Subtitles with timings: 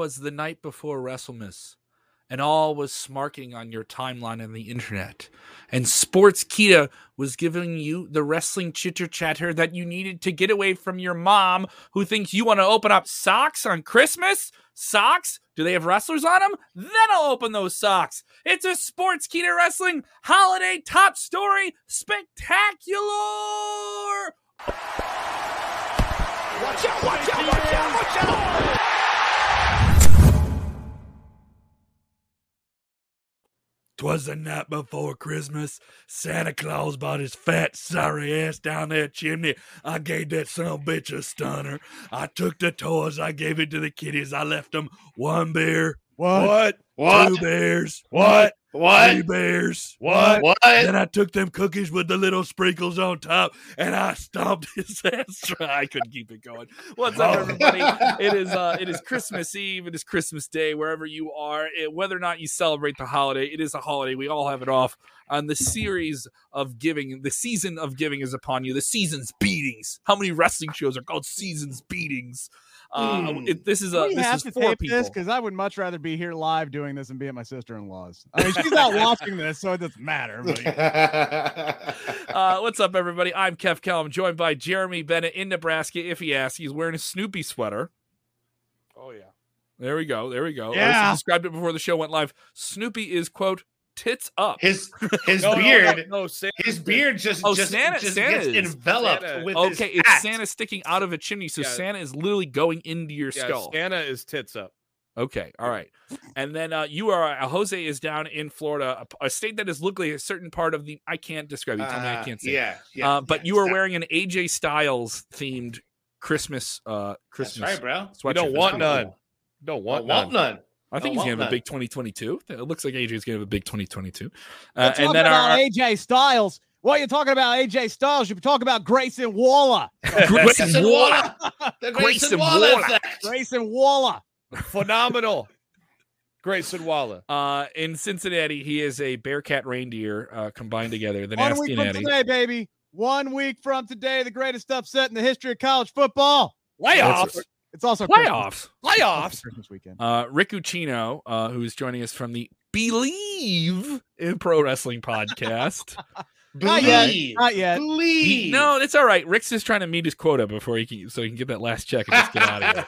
[0.00, 1.76] 'twas the night before WrestleMass,
[2.30, 5.28] and all was smarking on your timeline on the internet.
[5.70, 6.88] And Sportskeeda
[7.18, 11.12] was giving you the wrestling chitter chatter that you needed to get away from your
[11.12, 14.50] mom who thinks you want to open up socks on Christmas.
[14.72, 15.38] Socks?
[15.54, 16.52] Do they have wrestlers on them?
[16.74, 18.24] Then I'll open those socks.
[18.46, 23.04] It's a Sportskeeda Wrestling holiday top story spectacular.
[26.62, 29.09] Watch out, watch out, watch out, watch out!
[34.00, 35.78] Twas the night before Christmas.
[36.06, 39.56] Santa Claus brought his fat, sorry ass down that chimney.
[39.84, 41.80] I gave that son of a bitch a stunner.
[42.10, 44.32] I took the toys, I gave it to the kiddies.
[44.32, 46.78] I left them one bear, What?
[46.98, 48.52] two bears, What?
[48.72, 49.26] three What?
[49.26, 49.96] bears.
[50.00, 50.42] What?
[50.42, 50.58] What?
[50.62, 55.00] Then I took them cookies with the little sprinkles on top, and I stomped his
[55.04, 55.50] ass.
[55.60, 56.68] I couldn't keep it going.
[56.96, 57.40] What's up, Oh.
[57.40, 57.80] everybody?
[58.22, 59.86] It is uh, it is Christmas Eve.
[59.86, 61.66] It is Christmas Day, wherever you are.
[61.66, 64.14] It- whether or not you celebrate the holiday, it is a holiday.
[64.14, 64.98] We all have it off.
[65.30, 68.74] On the series of giving, the season of giving is upon you.
[68.74, 70.00] The season's beatings.
[70.04, 72.50] How many wrestling shows are called seasons beatings?
[72.92, 73.46] Uh, Hmm.
[73.46, 74.96] it, this is a we this have is to four tape people.
[74.98, 77.44] this because I would much rather be here live doing this and be at my
[77.44, 78.24] sister in law's.
[78.34, 80.42] I mean, she's not watching this, so it doesn't matter.
[80.44, 80.58] But
[82.34, 83.34] Uh, what's up, everybody?
[83.34, 84.08] I'm Kev Kell.
[84.08, 85.98] Joined by Jeremy Bennett in Nebraska.
[86.00, 87.90] If he asks, he's wearing a Snoopy sweater.
[88.96, 89.30] oh yeah.
[89.78, 90.28] There we go.
[90.28, 90.72] There we go.
[90.72, 91.12] I Yeah.
[91.12, 92.34] described it before the show went live.
[92.52, 93.64] Snoopy is quote
[93.96, 94.58] tits up.
[94.60, 94.90] His
[95.26, 98.30] his No, no, beard, No, no, Santa his beard just Oh, just, Santa- just Santa
[98.36, 100.22] gets is- enveloped Santa- with okay, his it's hat.
[100.22, 101.68] Santa sticking out of a chimney, so Yeah.
[101.68, 103.70] Santa is literally going into your Yeah, skull.
[103.72, 104.72] Santa is tits up.
[105.18, 105.90] Okay, all right.
[106.36, 109.68] And then uh, you are uh, Jose is down in Florida, a, a state that
[109.68, 111.00] is looking a certain part of the.
[111.06, 111.78] I can't describe.
[111.80, 112.52] You tell me I Uh, can't say.
[112.52, 113.16] Yeah, yeah.
[113.16, 113.72] uh, but yeah, you are stop.
[113.72, 115.80] wearing an AJ Styles themed
[116.20, 116.80] Christmas.
[116.86, 117.70] Uh, That's Christmas.
[117.72, 118.08] right, bro.
[118.12, 118.28] sweatshirt.
[118.28, 119.04] You don't want kinda none.
[119.06, 119.18] cool.
[119.64, 120.54] Don't I want want none.
[120.54, 120.60] none.
[120.92, 122.40] I think Don't he's gonna have want a big 2022.
[122.48, 124.26] It looks like AJ's gonna have a big 2022.
[124.26, 124.30] Uh,
[124.76, 126.60] We're and then talking our, about AJ Styles.
[126.82, 129.88] While you're talking about AJ Styles, you be talking about Grayson Waller.
[130.04, 131.36] Grayson Grayson Waller.
[131.40, 131.72] Waller.
[131.80, 132.98] The Grayson Grayson Waller Waller.
[133.22, 134.20] Grayson Waller.
[134.64, 135.48] Phenomenal.
[136.42, 137.22] Grayson Waller.
[137.28, 141.26] Uh, in Cincinnati, he is a Bearcat reindeer uh, combined together.
[141.26, 141.98] The One nasty week from natty.
[142.02, 142.68] today, baby.
[142.92, 146.54] One week from today, the greatest upset in the history of college football.
[146.80, 147.38] Playoffs.
[147.72, 148.28] It's also Christmas.
[148.28, 148.68] Playoffs.
[148.84, 149.42] Playoffs.
[149.42, 150.00] Christmas weekend.
[150.00, 155.96] Uh, Rick Ucchino, uh, who is joining us from the Believe in Pro Wrestling podcast.
[156.54, 157.14] Not yet.
[157.38, 157.78] Not yet.
[157.78, 158.52] He- Believe.
[158.52, 159.24] no, it's all right.
[159.24, 161.60] Rick's just trying to meet his quota before he can, so he can get that
[161.60, 162.86] last check and just get out of here.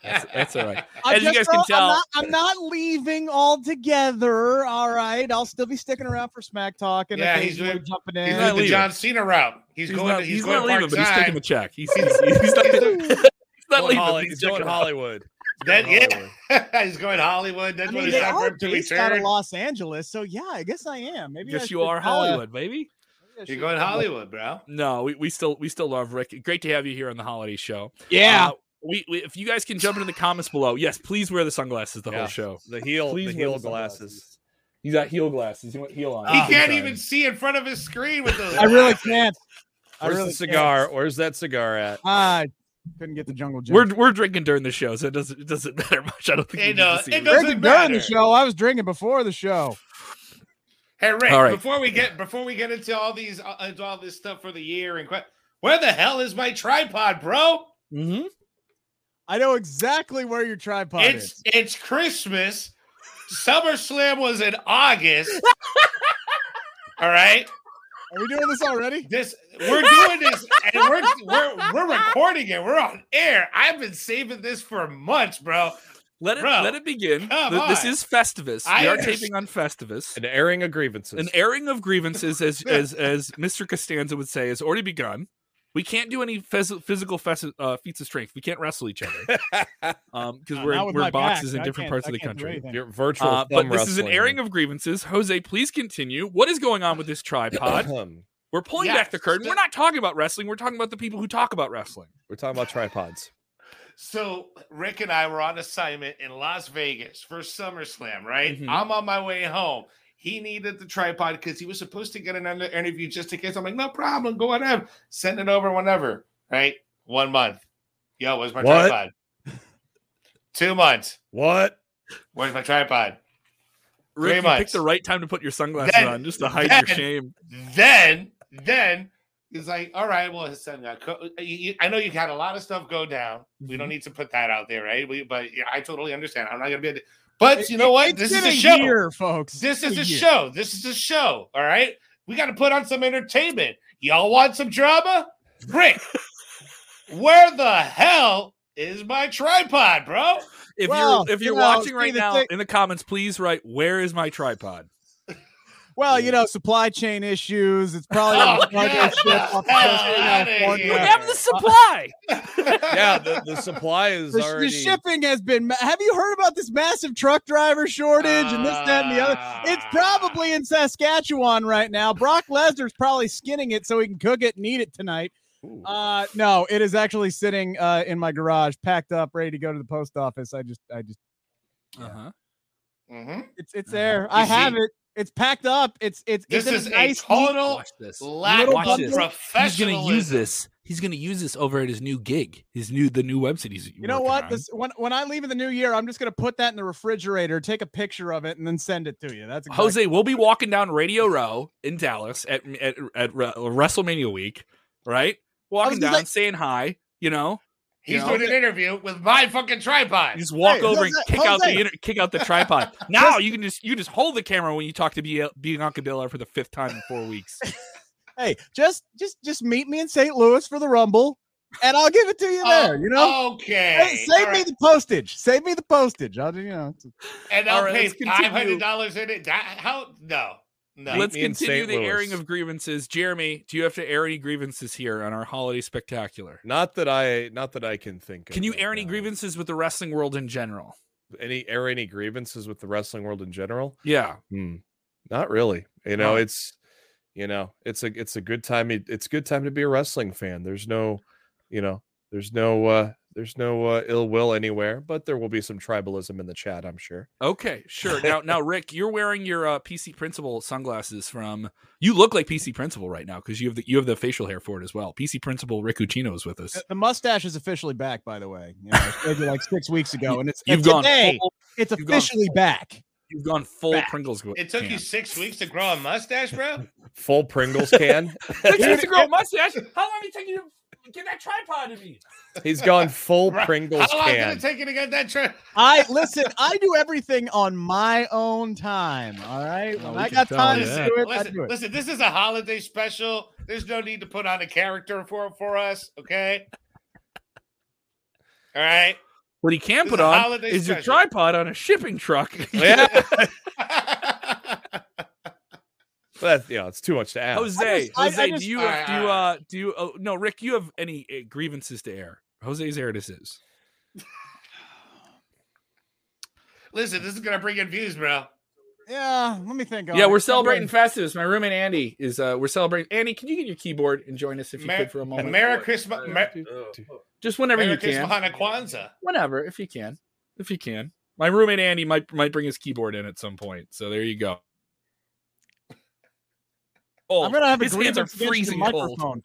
[0.00, 0.84] That's, that's all right.
[1.04, 4.64] I'm As you just guys can tell- I'm not, I'm not leaving altogether.
[4.64, 8.14] All right, I'll still be sticking around for Smack Talk and Yeah, he's doing- jumping
[8.14, 8.38] He's in.
[8.40, 8.70] not the leaving.
[8.70, 9.60] John Cena route.
[9.74, 10.08] He's, He's going.
[10.08, 11.72] not, to, he's, he's going not leaving, but he's taking the check.
[11.74, 12.66] He's, he's, he's not,
[13.00, 13.22] he's
[13.70, 14.04] not Going leaving.
[14.04, 14.72] Holly- He's He's going checking out.
[14.74, 15.24] Hollywood.
[15.66, 17.76] Then, Going yeah, he's going Hollywood.
[17.76, 19.22] That's I what mean, it's they time for are to based out of.
[19.22, 21.32] Los Angeles, so yeah, I guess I am.
[21.32, 22.90] Maybe Yes, you should, are uh, Hollywood, baby.
[23.36, 24.60] maybe You're going Hollywood, bro.
[24.68, 26.32] No, we, we still we still love Rick.
[26.44, 27.90] Great to have you here on the holiday show.
[28.08, 28.52] Yeah, Uh,
[28.84, 31.50] we, we if you guys can jump into the comments below, yes, please wear the
[31.50, 32.18] sunglasses the Yeah.
[32.18, 32.58] whole show.
[32.68, 33.10] The heel.
[33.10, 33.98] Please the heel sunglasses.
[33.98, 34.38] glasses.
[34.84, 35.72] He's got heel glasses.
[35.72, 36.28] He went heel on.
[36.32, 36.46] He Ah.
[36.48, 38.54] can't even see in front of his screen with those.
[38.56, 39.36] I really can't.
[40.00, 40.88] I Where's really the cigar?
[40.92, 42.00] Where's that cigar at?
[42.02, 42.06] Can't.
[42.06, 42.46] I
[42.98, 43.74] couldn't get the jungle gym.
[43.74, 46.30] We're we're drinking during the show, so it doesn't it doesn't matter much.
[46.30, 48.30] I don't think Hey, you need no, to see it doesn't drinking during the show.
[48.30, 49.76] I was drinking before the show.
[51.00, 51.50] Hey Rick, All right.
[51.52, 54.50] before we get before we get into all these uh, into all this stuff for
[54.50, 55.24] the year and que-
[55.60, 57.60] where the hell is my tripod, bro?
[57.92, 58.26] Mm-hmm.
[59.28, 61.42] I know exactly where your tripod it's is.
[61.46, 62.72] it's Christmas.
[63.44, 65.30] SummerSlam was in August.
[67.00, 67.48] all right,
[68.16, 69.06] Are we doing this already?
[69.10, 72.62] this we're doing this and we're we're we're recording it.
[72.62, 73.48] We're on air.
[73.54, 75.72] I've been saving this for months, bro.
[76.20, 77.28] Let it Bro, let it begin.
[77.28, 77.90] come This on.
[77.92, 78.66] is Festivus.
[78.66, 80.16] I we are understand- taping on Festivus.
[80.16, 81.18] An airing of grievances.
[81.20, 83.68] An airing of grievances, as as as Mr.
[83.68, 85.28] Costanza would say, has already begun.
[85.78, 88.32] We can't do any phys- physical fes- uh, feats of strength.
[88.34, 89.38] We can't wrestle each other
[90.12, 91.58] um, because Uh, we're not we're boxes back.
[91.58, 92.50] in different parts I of the country.
[92.52, 92.74] anything.
[92.74, 93.28] Your virtual.
[93.28, 94.12] Uh, but this is an wrestling.
[94.14, 95.04] airing of grievances.
[95.04, 96.26] Jose, please continue.
[96.28, 97.86] What is going on with this tripod?
[98.52, 99.44] We're pulling Yes, back the curtain.
[99.44, 100.46] so- We're not talking about wrestling.
[100.46, 102.08] We're talking about the people who talk about wrestling.
[102.28, 103.30] We're talking about tripods.
[103.96, 108.60] So Rick and I were on assignment in Las Vegas for SummerSlam, right?
[108.60, 108.68] Mhm.
[108.68, 109.84] I'm on my way home.
[110.20, 113.54] He needed the tripod because he was supposed to get another interview just in case.
[113.56, 116.74] I'm like, no problem, go ahead, send it over whenever, right?
[117.04, 117.64] One month.
[118.18, 118.88] Yo, where's my What?
[118.88, 119.10] tripod?
[120.54, 121.18] Two months.
[121.30, 121.78] What?
[122.32, 123.18] Where's my tripod?
[124.16, 124.58] Rick, Three you months.
[124.58, 127.34] picked the right time to put your sunglasses Then- on just to hide your shame.
[127.74, 129.10] Then, then
[129.50, 131.00] He's like, all right, well, his son got.
[131.00, 133.46] Co- you- you- I know you had a lot of stuff go down.
[133.60, 133.78] We Mm-hmm.
[133.78, 135.08] don't need to put that out there, right?
[135.08, 136.48] We, but yeah, I totally understand.
[136.52, 136.88] I'm not gonna be.
[136.88, 137.04] Able to,
[137.38, 138.10] but you know what?
[138.10, 138.74] it's This is been a show.
[138.76, 139.54] year, folks.
[139.60, 140.18] This is a year.
[140.18, 140.50] show.
[140.54, 141.48] This is a show.
[141.54, 141.94] All right.
[142.26, 143.76] We got to put on some entertainment.
[144.00, 145.26] Y'all want some drama?
[145.68, 146.00] Rick,
[147.12, 150.38] where the hell is my tripod, bro?
[150.76, 153.40] If Well, you're if you you're know, watching right now thing- in the comments, please
[153.40, 154.88] write where is my tripod.
[155.98, 157.96] Well, you know, supply chain issues.
[157.96, 160.84] It's probably Oh, a cargo get ship the off the of outta California.
[160.84, 160.92] here.
[160.94, 162.08] We have the supply.
[162.94, 165.66] yeah, the, the supply is The, the shipping has been.
[165.66, 169.20] ma- Have you heard about this massive truck driver shortage and this, that, and the
[169.20, 169.40] other?
[169.72, 170.18] It's Ah.
[170.20, 172.14] probably in Saskatchewan right now.
[172.14, 175.32] Brock Lesnar's probably skinning it so he can cook it and eat it tonight.
[175.66, 175.82] Ooh.
[175.84, 179.72] Uh, no, it is actually sitting uh, in my garage, packed up, ready to go
[179.72, 180.54] to the post office.
[180.54, 181.18] I just, I just,
[182.00, 182.30] Uh-huh.
[183.12, 183.48] Mhm.
[183.56, 184.28] it's, it's there.
[184.30, 184.90] I have it.
[185.18, 185.98] It's packed up.
[186.00, 188.20] It's, it's, This it's in is a nice, neat- total Watch this.
[188.22, 189.62] lack Little of professionalism.
[189.62, 190.68] He's gonna use this.
[190.84, 193.88] He's gonna use this over at his new gig, his new the new website he's.
[193.94, 194.44] You know what?
[194.44, 194.50] on.
[194.50, 196.76] This when when I leave in the new year, I'm just gonna put that in
[196.76, 199.46] the refrigerator, take a picture of it, and then send it to you.
[199.46, 203.52] That's exactly- Jose, we'll be walking down Radio Row in Dallas at at, at Re-
[203.54, 204.64] WrestleMania week,
[205.04, 205.36] right?
[205.68, 206.96] Walking down, say- saying hi.
[207.20, 207.60] You know,
[208.08, 208.38] He's You know?
[208.38, 210.36] doing an interview with my fucking tripod.
[210.36, 212.90] you just walk Hey, over and Jose- kick out the inter- kick out the tripod.
[213.10, 216.00] Now you can just you just hold the camera when you talk to B- Bianca
[216.02, 217.58] Belair for the fifth time in four weeks.
[218.38, 220.32] Hey, just just just meet me in St.
[220.36, 221.38] Louis for the Rumble,
[221.82, 222.94] and I'll give it to you there.
[222.96, 223.98] you know, oh, Okay.
[224.00, 224.66] Hey, save all me right.
[224.66, 225.34] the postage.
[225.36, 226.38] Save me the postage.
[226.38, 226.94] I'll do you know.
[227.50, 229.42] and I'll right, pay five hundred dollars in it.
[229.42, 230.12] That, how?
[230.22, 230.52] No,
[230.98, 231.16] no.
[231.16, 231.88] Let's continue St.
[231.88, 233.08] the airing of grievances.
[233.08, 236.60] Jeremy, do you have to air any grievances here on our holiday spectacular?
[236.64, 238.50] Not that I, not that I can think.
[238.50, 238.54] Of.
[238.54, 239.08] Can you air any now.
[239.10, 240.96] grievances with the wrestling world in general?
[241.40, 243.96] Any air any grievances with the wrestling world in general?
[244.04, 244.36] Yeah.
[244.50, 244.76] Hmm.
[245.30, 245.86] Not really.
[246.04, 246.36] You know, No.
[246.36, 246.74] it's
[247.34, 248.90] you know, it's a it's a good time.
[248.90, 250.62] it- It's a good time to be a wrestling fan.
[250.64, 251.20] There's no,
[251.70, 252.02] you know,
[252.32, 256.40] there's no uh there's no uh, ill will anywhere, but there will be some tribalism
[256.40, 257.28] in the chat, I'm sure.
[257.40, 258.20] Okay, sure.
[258.20, 261.70] Now, now, Rick, you're wearing your uh, PC Principal sunglasses from.
[262.00, 264.48] You look like PC Principal right now because you have the you have the facial
[264.48, 265.14] hair for it as well.
[265.14, 266.82] PC Principal Rick Ucchino is with us.
[266.88, 268.74] The mustache is officially back, by the way.
[268.82, 271.92] You know, I like six weeks ago, and it's You've and gone today, full, it's
[271.92, 273.04] you've gone officially full- back.
[273.30, 274.08] you've gone full Back.
[274.10, 274.42] Pringles.
[274.42, 276.86] go- It took you six weeks to grow a mustache, bro.
[277.14, 278.34] Full Pringles can.
[278.62, 279.74] Six years to grow a mustache.
[279.94, 280.62] How long did it take you to
[281.12, 282.18] get that tripod to me?
[282.62, 283.66] He's gone full Right.
[283.66, 284.56] Pringles How long did can.
[284.56, 285.54] it take you to get that trip?
[285.76, 286.44] I listen.
[286.58, 289.36] I do everything on my own time.
[289.46, 291.08] All right, Oh, when we I can got tell time you to that.
[291.08, 291.70] do it, I listen, do it.
[291.70, 293.52] listen, this is a holiday special.
[293.66, 296.66] There's no need to put on a character for for us, okay?
[298.74, 299.16] All right.
[299.60, 301.14] What he can This put is a on holiday is your special.
[301.14, 302.52] tripod on a shipping truck.
[302.72, 303.06] yeah.
[306.40, 307.58] But you know, it's too much to ask.
[307.60, 310.12] Jose, just- I- I Jose, just- do you Alright, do you uh do you oh,
[310.18, 310.62] no Rick?
[310.62, 312.40] You have any uh, grievances to air?
[312.62, 313.58] Jose's aired his is.
[316.92, 318.44] listen, this is gonna bring in views, bro.
[319.08, 320.10] Yeah, let me think.
[320.10, 320.30] on Yeah, it.
[320.30, 321.34] we're celebrating Festivus.
[321.34, 323.08] My roommate Andy is uh we're celebrating.
[323.10, 325.26] Andy, can you get your keyboard and join us if you Mer- could for a
[325.26, 325.50] moment?
[325.50, 326.50] Merry Christmas, Mer-
[327.42, 328.28] Just whenever Merry you can.
[328.28, 329.10] Christmas, Kwanzaa.
[329.22, 330.18] Whenever, if you can.
[330.58, 331.12] If you can.
[331.38, 333.88] My roommate Andy might might bring his keyboard in at some point.
[333.92, 334.58] So there you go.
[337.30, 339.42] Oh, I'm gonna have a his hands are freezing cold.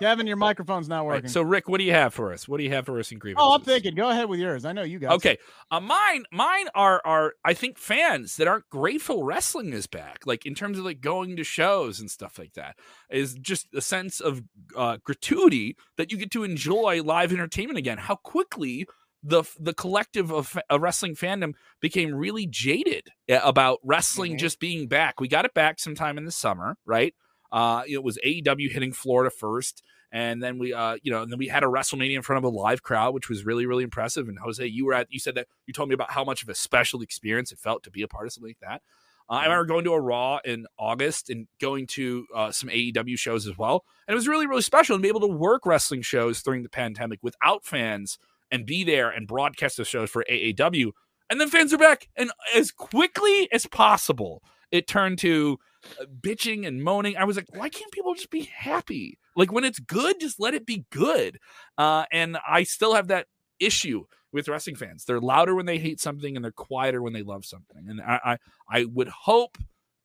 [0.00, 1.28] Kevin, your microphone's not Right, working.
[1.28, 2.46] so Rick, what do you have for us?
[2.46, 3.44] What do you have for us in grievances?
[3.44, 3.96] oh, I'm thinking.
[3.96, 4.64] Go ahead with yours.
[4.64, 5.10] I know you some.
[5.10, 5.38] Okay,
[5.72, 10.18] uh, mine, mine are are I think fans that aren't grateful wrestling is back.
[10.24, 12.76] Like in terms of like going to shows and stuff like that,
[13.10, 14.44] is just a sense of
[14.76, 17.98] uh, gratuity that you get to enjoy live entertainment again.
[17.98, 18.86] How quickly
[19.22, 24.38] the the collective of uh, wrestling fandom became really jaded uh, about wrestling Mhm.
[24.38, 25.20] just being back.
[25.20, 27.14] We got it back sometime in the summer, right?
[27.50, 29.82] Uh, it was AEW hitting Florida first,
[30.12, 32.44] and then we, uh, you know, and then we had a WrestleMania in front of
[32.44, 34.28] a live crowd, which was really, really impressive.
[34.28, 36.48] And Jose, you were at, you said that you told me about how much of
[36.48, 38.82] a special experience it felt to be a part of something like that.
[39.30, 43.18] Uh, I remember going to a Raw in August and going to uh, some AEW
[43.18, 46.02] shows as well, and it was really, really special to be able to work wrestling
[46.02, 48.18] shows during the pandemic without fans
[48.50, 50.90] and be there and broadcast the shows for AAW.
[51.30, 55.58] And then fans are back, and as quickly as possible, it turned to
[56.00, 57.16] uh, bitching and moaning.
[57.16, 59.18] I was like, why can't people just be happy?
[59.36, 61.38] Like when it's good, just let it be good.
[61.76, 63.26] Uh, and I still have that
[63.60, 65.04] issue with wrestling fans.
[65.04, 67.88] They're louder when they hate something, and they're quieter when they love something.
[67.88, 68.38] And I, I,
[68.80, 69.58] I would hope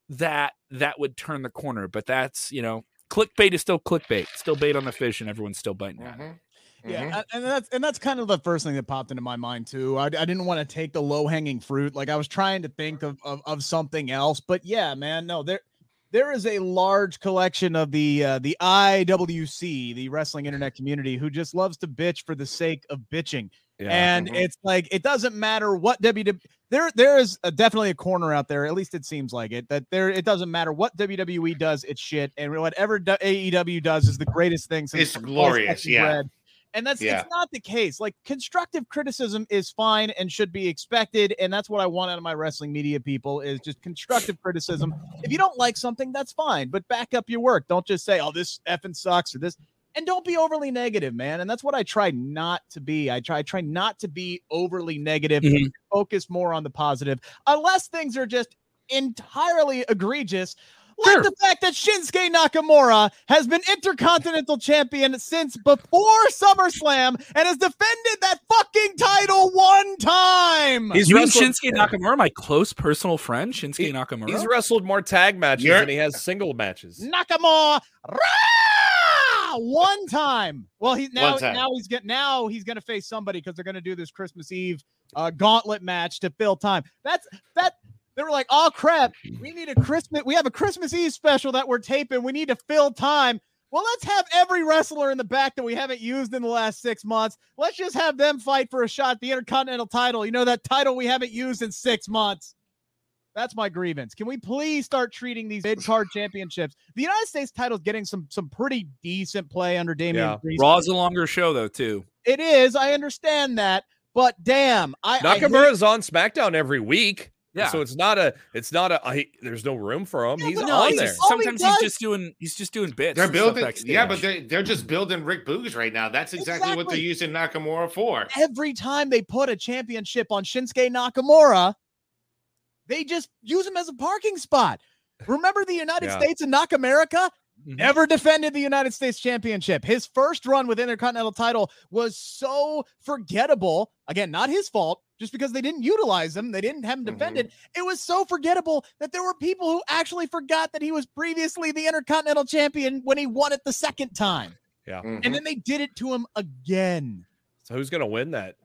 [0.10, 1.88] that that would turn the corner.
[1.88, 5.58] But that's you know, clickbait is still clickbait, still bait on the fish, and everyone's
[5.58, 6.36] still biting at it.
[6.86, 7.24] Yeah, Mhm.
[7.34, 9.98] and that's and that's kind of the first thing that popped into my mind too.
[9.98, 11.96] I, I didn't want to take the low hanging fruit.
[11.96, 15.44] Like I was trying to think of, of of something else, but yeah, man, no,
[15.44, 15.62] there
[16.12, 21.30] there is a large collection of the uh, the IWC, the wrestling internet community, who
[21.30, 23.50] just loves to bitch for the sake of bitching.
[23.80, 23.90] Yeah.
[23.90, 24.36] and Mhm.
[24.36, 28.48] it's like it doesn't matter what WWE there there is a, definitely a corner out
[28.48, 31.84] there at least it seems like it that there it doesn't matter what WWE does
[31.84, 36.04] it's shit and whatever AEW does is the greatest thing since It's glorious, yeah.
[36.04, 36.30] bread.
[36.74, 37.22] And that's Yeah.
[37.22, 41.70] it's not the case like constructive criticism is fine and should be expected and that's
[41.70, 45.38] what I want out of my wrestling media people is just constructive criticism if you
[45.38, 48.60] don't like something that's fine but back up your work don't just say oh this
[48.68, 49.58] effing sucks or this
[49.96, 51.40] and don't be overly negative, man.
[51.42, 53.12] And that's what I try not to be.
[53.12, 55.70] I try I try not to be overly negative, Mhm.
[55.92, 58.56] focus more on the positive, unless things are just
[58.90, 60.56] entirely egregious.
[60.98, 61.24] Like Sure.
[61.24, 68.18] the fact that Shinsuke Nakamura has been Intercontinental Champion since before SummerSlam and has defended
[68.22, 70.92] that fucking title one time.
[70.92, 74.30] He's you mean wrestled- Shinsuke Nakamura, my close personal friend, Shinsuke He- Nakamura?
[74.30, 77.00] He's wrestled more tag matches You're- than he has single matches.
[77.04, 79.58] Nakamura Rah!
[79.58, 80.68] one time.
[80.80, 81.54] Well, he now time.
[81.54, 84.84] now he's get now he's gonna face somebody because they're gonna do this Christmas Eve
[85.16, 86.84] uh, gauntlet match to fill time.
[87.04, 87.74] That's that.
[88.16, 90.24] They were like, "Oh crap, we need a Christmas.
[90.26, 92.24] We have a Christmas Eve special that we're taping.
[92.24, 93.40] We need to fill time."
[93.72, 96.80] Well, let's have every wrestler in the back that we haven't used in the last
[96.80, 97.38] six months.
[97.58, 100.24] Let's just have them fight for a shot at the Intercontinental title.
[100.28, 102.54] You know that title we haven't used in six months.
[103.36, 104.14] That's my grievance.
[104.14, 106.76] Can we please start treating these mid card championships?
[106.96, 110.36] The United States title is getting some some pretty decent play under Damian Yeah.
[110.36, 110.62] Priest.
[110.62, 112.06] Raw's a longer show though too.
[112.26, 112.76] It is.
[112.76, 117.32] I understand that, but damn, I, I hate- Nakamura's on SmackDown every week.
[117.56, 117.68] Yeah.
[117.70, 118.34] So it's not a.
[118.54, 119.06] It's not a.
[119.08, 120.40] I, there's no room for him.
[120.40, 121.08] Yeah, he's but no, on he's there.
[121.08, 123.18] just- All he sometimes he's just doing he's just doing bits.
[123.18, 126.10] They're building, yeah, but they're, they're just building Rick Boogs right now.
[126.10, 128.28] That's exactly, what they're using Nakamura for.
[128.38, 131.76] every time they put a championship on Shinsuke Nakamura,
[132.88, 134.82] they just use him as a parking spot.
[135.28, 136.20] Remember the United Yeah.
[136.20, 136.72] States and Knock
[137.66, 137.72] America?
[137.72, 137.78] Mhm.
[137.78, 139.84] Never defended the United States Championship.
[139.86, 143.92] His first run with Intercontinental title was so forgettable.
[144.08, 146.52] Again, not his fault, just because they didn't utilize him.
[146.52, 147.12] They didn't have him Mhm.
[147.18, 147.52] defended.
[147.76, 151.72] It was so forgettable that there were people who actually forgot that he was previously
[151.72, 154.58] the Intercontinental Champion when he won it the second time.
[154.88, 155.22] Mhm.
[155.24, 157.26] And then they did it to him again.
[157.64, 158.58] So who's gonna win that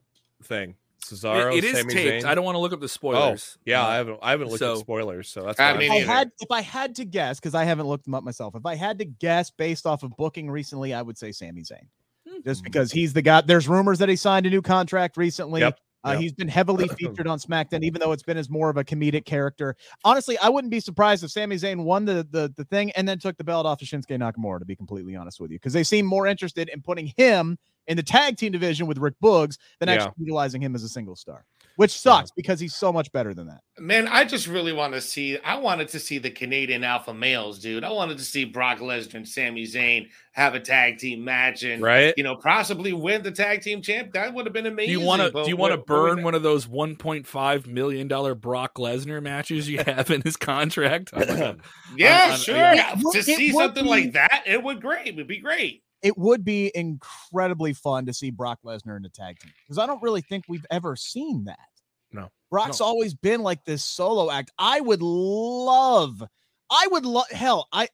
[0.43, 0.75] thing?
[1.05, 1.53] Cesaro.
[1.57, 2.25] It- it is Sami taped.
[2.25, 2.29] Zayn?
[2.29, 3.59] I don't want to look up the Oh, spoilers.
[3.65, 3.83] yeah.
[3.85, 4.19] Uh, I haven't.
[4.23, 5.61] I haven't looked so- at spoilers, so that's.
[5.61, 8.15] I mean, If I had if I had to guess, because I haven't looked them
[8.15, 11.33] up myself, if I had to guess based off of booking recently, I would say
[11.33, 11.87] Sami Zayn.
[12.45, 13.41] Just because he's the guy.
[13.41, 15.61] There's rumors that he signed a new contract recently.
[15.63, 16.21] Yep, Uh, yep.
[16.21, 19.25] He's been heavily featured on SmackDown, even though it's been as more of a comedic
[19.25, 19.75] character.
[20.05, 23.19] Honestly, I wouldn't be surprised if Sami Zayn won the, the the thing and then
[23.19, 24.59] took the belt off of Shinsuke Nakamura.
[24.61, 27.97] To be completely honest with you, because they seem more interested in putting him in
[27.97, 29.95] the tag team division with Rick Boogs than Yeah.
[29.97, 31.45] actually utilizing him as a single star,
[31.77, 33.61] which sucks because he's so much better than that.
[33.79, 35.39] Man, I just really want to see.
[35.39, 37.85] I wanted to see the Canadian alpha males, dude.
[37.85, 41.83] I wanted to see Brock Lesnar and Sami Zayn have a tag team match and
[41.83, 42.15] Right.
[42.17, 44.13] you know possibly win the tag team champ.
[44.13, 44.95] That would have been amazing.
[44.95, 46.67] Do you want to do you want to what- what we- burn one of those
[46.69, 51.11] 1.5 million dollar Brock Lesnar matches you have in his contract?
[51.15, 51.57] Oh.
[51.97, 52.57] Yeah, on- on- sure.
[52.57, 52.93] yeah.
[52.97, 55.07] It to it see would something be- like that, it would great.
[55.09, 55.83] It would be great.
[56.03, 59.87] It would be incredibly fun to see Brock Lesnar in a tag team because I
[59.87, 61.59] don't really think we've ever seen that.
[62.13, 62.31] No.
[62.51, 64.51] Brock's always been like this solo act.
[64.59, 66.23] I would love,
[66.71, 67.89] I would love, hell, I,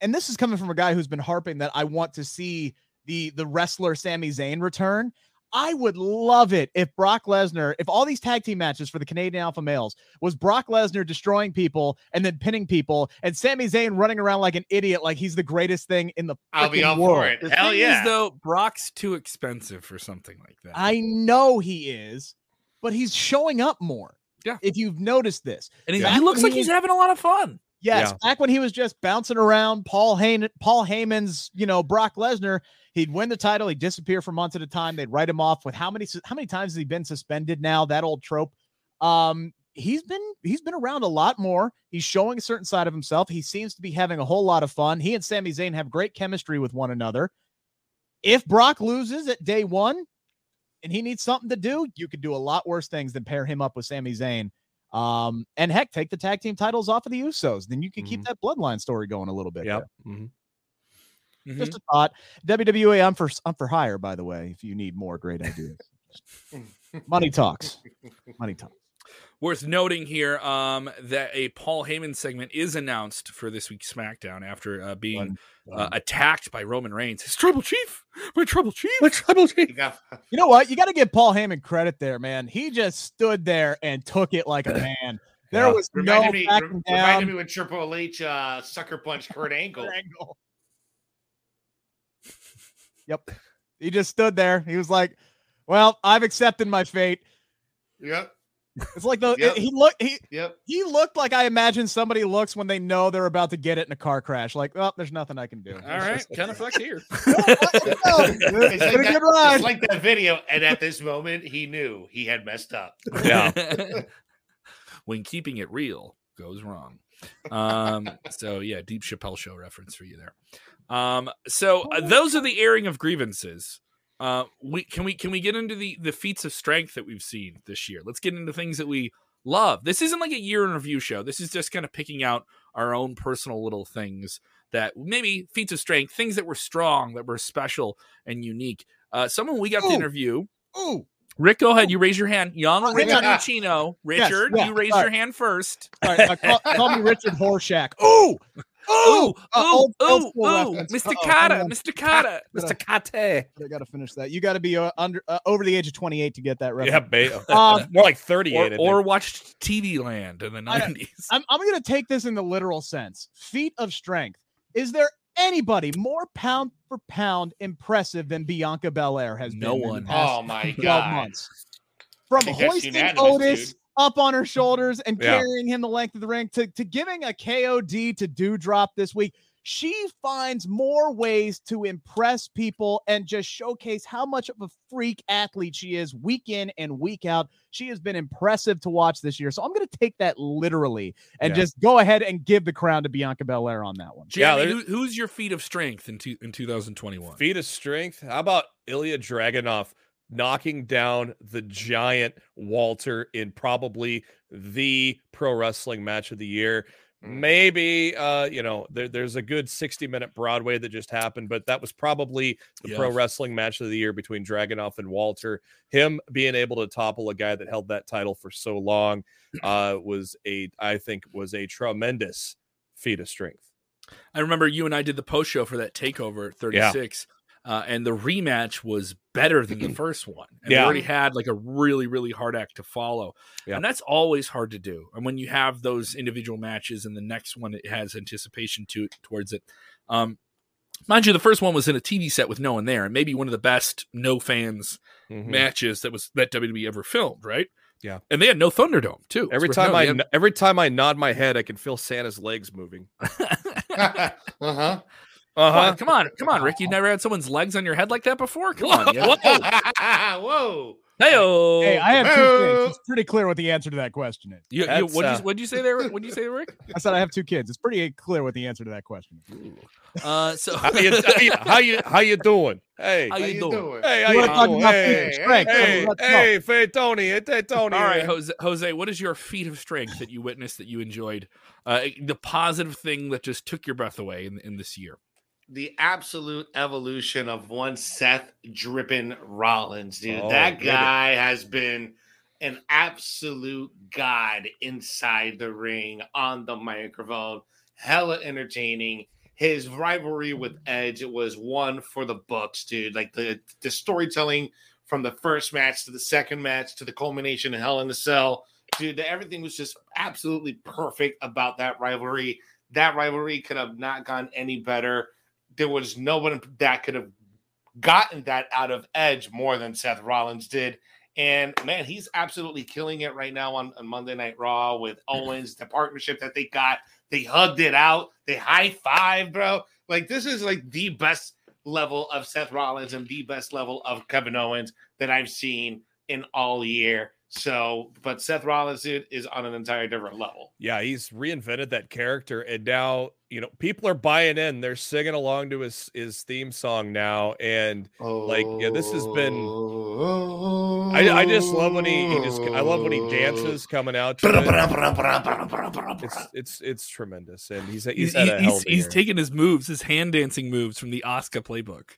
[0.00, 2.74] and this is coming from a guy who's been harping that I want to see
[3.06, 5.12] the the wrestler Sami Zayn return.
[5.52, 9.04] I would love it if Brock Lesnar, if all these tag team matches for the
[9.04, 13.96] Canadian Alpha Males was Brock Lesnar destroying people and then pinning people, and Sami Zayn
[13.96, 16.96] running around like an idiot, like he's the greatest thing in the I'll be all
[16.96, 17.16] world.
[17.16, 17.40] for it.
[17.40, 18.00] The Hell thing yeah.
[18.00, 20.72] is, though, Brock's too expensive for something like that.
[20.74, 22.34] I know he is,
[22.82, 24.16] but he's showing up more.
[24.44, 24.58] Yeah.
[24.62, 25.68] If you've noticed this.
[25.86, 27.58] and he, Back he looks like he's having a lot of fun.
[27.82, 28.28] Yes, Yeah.
[28.28, 32.60] back when he was just bouncing around Paul Heyman, Paul Heyman's, you know, Brock Lesnar,
[32.92, 34.96] he'd win the title, he'd disappear for months at a time.
[34.96, 37.86] They'd write him off with how many how many times has he been suspended now?
[37.86, 38.52] That old trope.
[39.00, 41.72] Um, he's been he's been around a lot more.
[41.90, 43.28] He's showing a certain side of himself.
[43.30, 45.00] He seems to be having a whole lot of fun.
[45.00, 47.30] He and Sami Zayn have great chemistry with one another.
[48.22, 50.04] If Brock loses at day one
[50.82, 53.46] and he needs something to do, you could do a lot worse things than pair
[53.46, 54.50] him up with Sami Zayn.
[54.92, 57.66] Um, and heck, take the tag team titles off of the Usos.
[57.68, 58.24] Then you can keep Mhm.
[58.24, 59.64] that bloodline story going a little bit.
[59.66, 59.84] Yep.
[60.04, 60.14] there.
[60.14, 60.30] mhm.
[61.46, 61.56] Mhm.
[61.56, 62.12] Just a thought.
[62.46, 65.78] WWE, I'm for I'm for hire, by the way, if you need more great ideas.
[67.06, 67.78] Money talks.
[68.38, 68.74] Money talks.
[69.42, 74.46] Worth noting here um, that a Paul Heyman segment is announced for this week's SmackDown
[74.46, 75.38] after uh, being
[75.72, 77.22] uh, attacked by Roman Reigns.
[77.22, 78.04] His tribal chief,
[78.36, 78.90] my tribal chief.
[79.00, 79.74] My trouble chief.
[80.30, 80.68] You know what?
[80.68, 82.48] You got to give Paul Heyman credit there, man.
[82.48, 85.18] He just stood there and took it like a man.
[85.50, 85.72] There Yeah.
[85.72, 86.94] was no Reminded me, backing rem- down.
[86.96, 89.88] reminded me when Triple H uh, sucker punched Kurt Angle.
[89.88, 90.36] Angle.
[93.06, 93.30] Yep.
[93.78, 94.60] He just stood there.
[94.60, 95.16] He was like,
[95.66, 97.20] "Well, I've accepted my fate."
[98.00, 98.30] Yep,
[98.96, 99.56] It's like the Yep.
[99.56, 100.56] he looked he yep.
[100.66, 103.86] he looked like I imagine somebody looks when they know they're about to get it
[103.86, 104.54] in a car crash.
[104.54, 105.74] Like, oh, there's nothing I can do.
[105.74, 107.02] All right, kind of fuck here.
[107.12, 109.54] It's It's like, a that, good ride.
[109.56, 112.96] it's like that video, and at this moment, he knew he had messed up.
[113.24, 113.50] Yeah.
[115.04, 116.98] when keeping it real goes wrong.
[117.50, 120.34] Um, so yeah, deep Chappelle show reference for you there.
[120.88, 123.80] Um, so uh, those are the airing of grievances.
[124.20, 127.22] Uh, we can we can we get into the the feats of strength that we've
[127.22, 128.00] seen this year?
[128.04, 129.10] Let's get into things that we
[129.46, 129.82] love.
[129.84, 131.22] This isn't like a year in review show.
[131.22, 134.38] This is just kind of picking out our own personal little things
[134.72, 137.96] that maybe feats of strength, things that were strong, that were special
[138.26, 138.84] and unique.
[139.12, 139.92] Uh, someone we got to Ooh.
[139.94, 140.44] interview
[140.78, 141.06] Ooh,
[141.38, 141.90] Rick, go ahead.
[141.90, 142.52] You raise your hand.
[142.54, 143.32] Young Oh, Richard yeah.
[144.04, 145.04] Richard, yeah, you raise sorry.
[145.04, 145.88] your hand first.
[146.04, 147.92] all right, uh, call, call me Richard Horshack.
[148.04, 148.38] Ooh,
[148.88, 150.92] Ooh, oh, uh, ooh, old- old ooh, school ooh, reference.
[150.92, 151.08] Mr.
[151.12, 151.70] Uh-oh, hang Kotter, on.
[151.70, 151.94] Mr.
[151.96, 152.78] Carter, Mr.
[153.12, 153.44] Kate.
[153.62, 154.30] I got to finish that.
[154.30, 156.74] You got to be uh, under uh, over the age of 28 to get that
[156.84, 157.46] Yeah, reference.
[157.46, 158.74] ba- Um, more like 38.
[158.78, 161.08] Or, or watched TV Land in the I- 90s.
[161.30, 163.28] I'm, I'm going to take this in the literal sense.
[163.34, 164.38] Feet of strength.
[164.74, 169.82] Is there anybody more pound for pound impressive than Bianca Belair has No been?
[169.82, 170.04] in the one.
[170.06, 171.14] past Oh my 12 god!
[171.14, 171.48] months.
[172.28, 173.76] From hoisting unanimous, Otis dude.
[174.00, 175.38] Up on her shoulders and Yeah.
[175.40, 179.14] carrying him the length of the ring to, to giving a KOD to Doudrop this
[179.14, 179.34] week.
[179.62, 185.22] She finds more ways to impress people and just showcase how much of a freak
[185.28, 187.48] athlete she is week in and week out.
[187.70, 189.50] She has been impressive to watch this year.
[189.50, 191.56] So I'm going to take that literally and Yeah.
[191.62, 194.28] just go ahead and give the crown to Bianca Belair on that one.
[194.34, 197.36] Yeah, Jeremy, who, who's your feat of strength in, two, in 2021?
[197.36, 198.22] Feat of strength.
[198.22, 199.88] How about Ilya Dragunov
[200.30, 206.86] knocking down the giant Walter in probably the pro wrestling match of the year?
[207.24, 207.40] Mm.
[207.40, 211.66] Maybe uh, you know, there, there's a good 60 minute Broadway that just happened, but
[211.66, 215.60] that was probably the pro wrestling match of the year between Dragunov and Walter.
[215.90, 219.24] Him being able to topple a guy that held that title for so long
[219.62, 222.56] uh was a I think was a tremendous
[222.96, 223.70] feat of strength.
[224.34, 227.26] I remember you and I did the post show for that takeover at 36,
[227.64, 230.46] uh, and the rematch was better than the first one.
[230.62, 230.78] And Yeah.
[230.80, 233.34] they already had like a really, really hard act to follow.
[233.66, 233.76] Yeah.
[233.76, 235.08] And that's always hard to do.
[235.14, 239.08] And when you have those individual matches and the next one it has anticipation to
[239.22, 239.62] towards it.
[240.08, 240.38] Um,
[241.06, 243.14] mind you, the first one was in a TV set with no one there, and
[243.14, 244.98] maybe one of the best no fans
[245.30, 245.46] Mhm.
[245.46, 247.68] matches that was that WWE ever filmed, right?
[248.02, 248.20] Yeah.
[248.30, 249.50] And they had no Thunderdome too.
[249.52, 250.20] Every It's worth time I noting.
[250.22, 253.08] n- every time I nod my head, I can feel Santa's legs moving.
[253.90, 255.02] uh huh.
[255.68, 256.80] Come on, come on, come on, Rick!
[256.80, 258.72] You never had someone's legs on your head like that before.
[258.74, 259.26] Come on, yeah.
[260.38, 260.96] Whoa!
[261.18, 261.82] Hey-o.
[261.82, 262.84] Hey, I have two Hey-o.
[262.86, 262.96] kids.
[262.96, 264.64] It's pretty clear what the answer to that question is.
[264.70, 266.08] You, you, what did uh, you, what'd you say there?
[266.08, 266.74] What'd you say, Rick?
[266.96, 267.68] I said I have two kids.
[267.68, 270.24] It's pretty clear what the answer to that question is.
[270.24, 271.12] Uh, so How you,
[271.60, 272.80] how you how you doing?
[272.96, 273.72] Hey, How How you you doing?
[273.72, 274.02] doing?
[274.02, 274.80] hey, how You you wanna talk doing?
[274.80, 277.96] about Hey, feat of hey, hey, Tony, hey, hey, Tony.
[277.96, 278.24] all right.
[278.24, 281.48] Jose, Jose, what is your feat of strength that you witnessed that you enjoyed?
[281.84, 285.18] Uh, the positive thing that just took your breath away in, in this year.
[285.70, 290.40] The absolute evolution of one Seth Drippin Rollins, dude.
[290.40, 292.14] Oh, that guy has been
[292.60, 297.62] an absolute god inside the ring on the microphone.
[297.94, 299.26] Hella entertaining.
[299.54, 303.14] His rivalry with Edge it was one for the books, dude.
[303.14, 304.70] Like the the storytelling
[305.06, 308.14] from the first match to the second match to the culmination in Hell in the
[308.14, 308.64] Cell,
[308.98, 309.20] dude.
[309.20, 312.58] Everything was just absolutely perfect about that rivalry.
[312.92, 315.28] That rivalry could have not gone any better
[315.76, 317.30] there was no one that could have
[318.00, 320.98] gotten that out of Edge more than Seth Rollins did.
[321.36, 325.74] And man, he's absolutely killing it right now on, on Monday Night Raw with Owens,
[325.74, 326.98] the partnership that they got.
[327.30, 329.82] They hugged it out, they high five, bro.
[330.08, 331.54] Like, this is like the best
[331.84, 336.44] level of Seth Rollins and the best level of Kevin Owens that I've seen in
[336.52, 337.32] all year.
[337.48, 340.72] So, but Seth Rollins dude, is on an entire different level.
[340.78, 344.80] Yeah, he's reinvented that character, and now you know people are buying in.
[344.80, 349.66] They're singing along to his his theme song now, and Like, yeah, this has been-
[351.12, 354.38] I, I just love when he, he just I love when he dances coming out.
[354.44, 354.64] It.
[356.22, 359.50] It's it's it's tremendous, and he's he's, He's, had a hell he's, he's taking his
[359.50, 362.10] moves, his hand dancing moves from the Oscar playbook.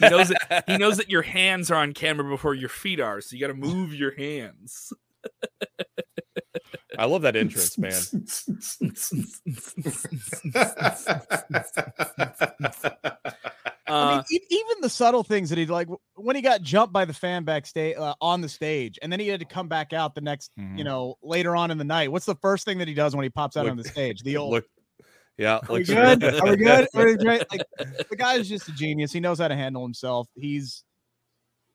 [0.00, 3.20] He knows that he knows that your hands are on camera before your feet are,
[3.20, 4.92] so you got to move your hands.
[6.98, 7.92] I love that entrance, man.
[13.90, 17.04] I mean, Uh, even the subtle things that he like when he got jumped by
[17.06, 20.14] the fan backstage uh, on the stage, and then he had to come back out
[20.14, 20.84] the next, you Mhm.
[20.84, 22.12] know, later on in the night.
[22.12, 24.22] What's the first thing that he does when he pops out Look- on the stage?
[24.22, 24.66] The old Look,
[25.38, 26.22] yeah, Are we good?
[26.22, 26.88] Are we good?
[26.94, 27.44] Are we great?
[27.50, 27.62] Like
[28.10, 29.10] the guy is just a genius.
[29.12, 30.28] He knows how to handle himself.
[30.34, 30.84] He's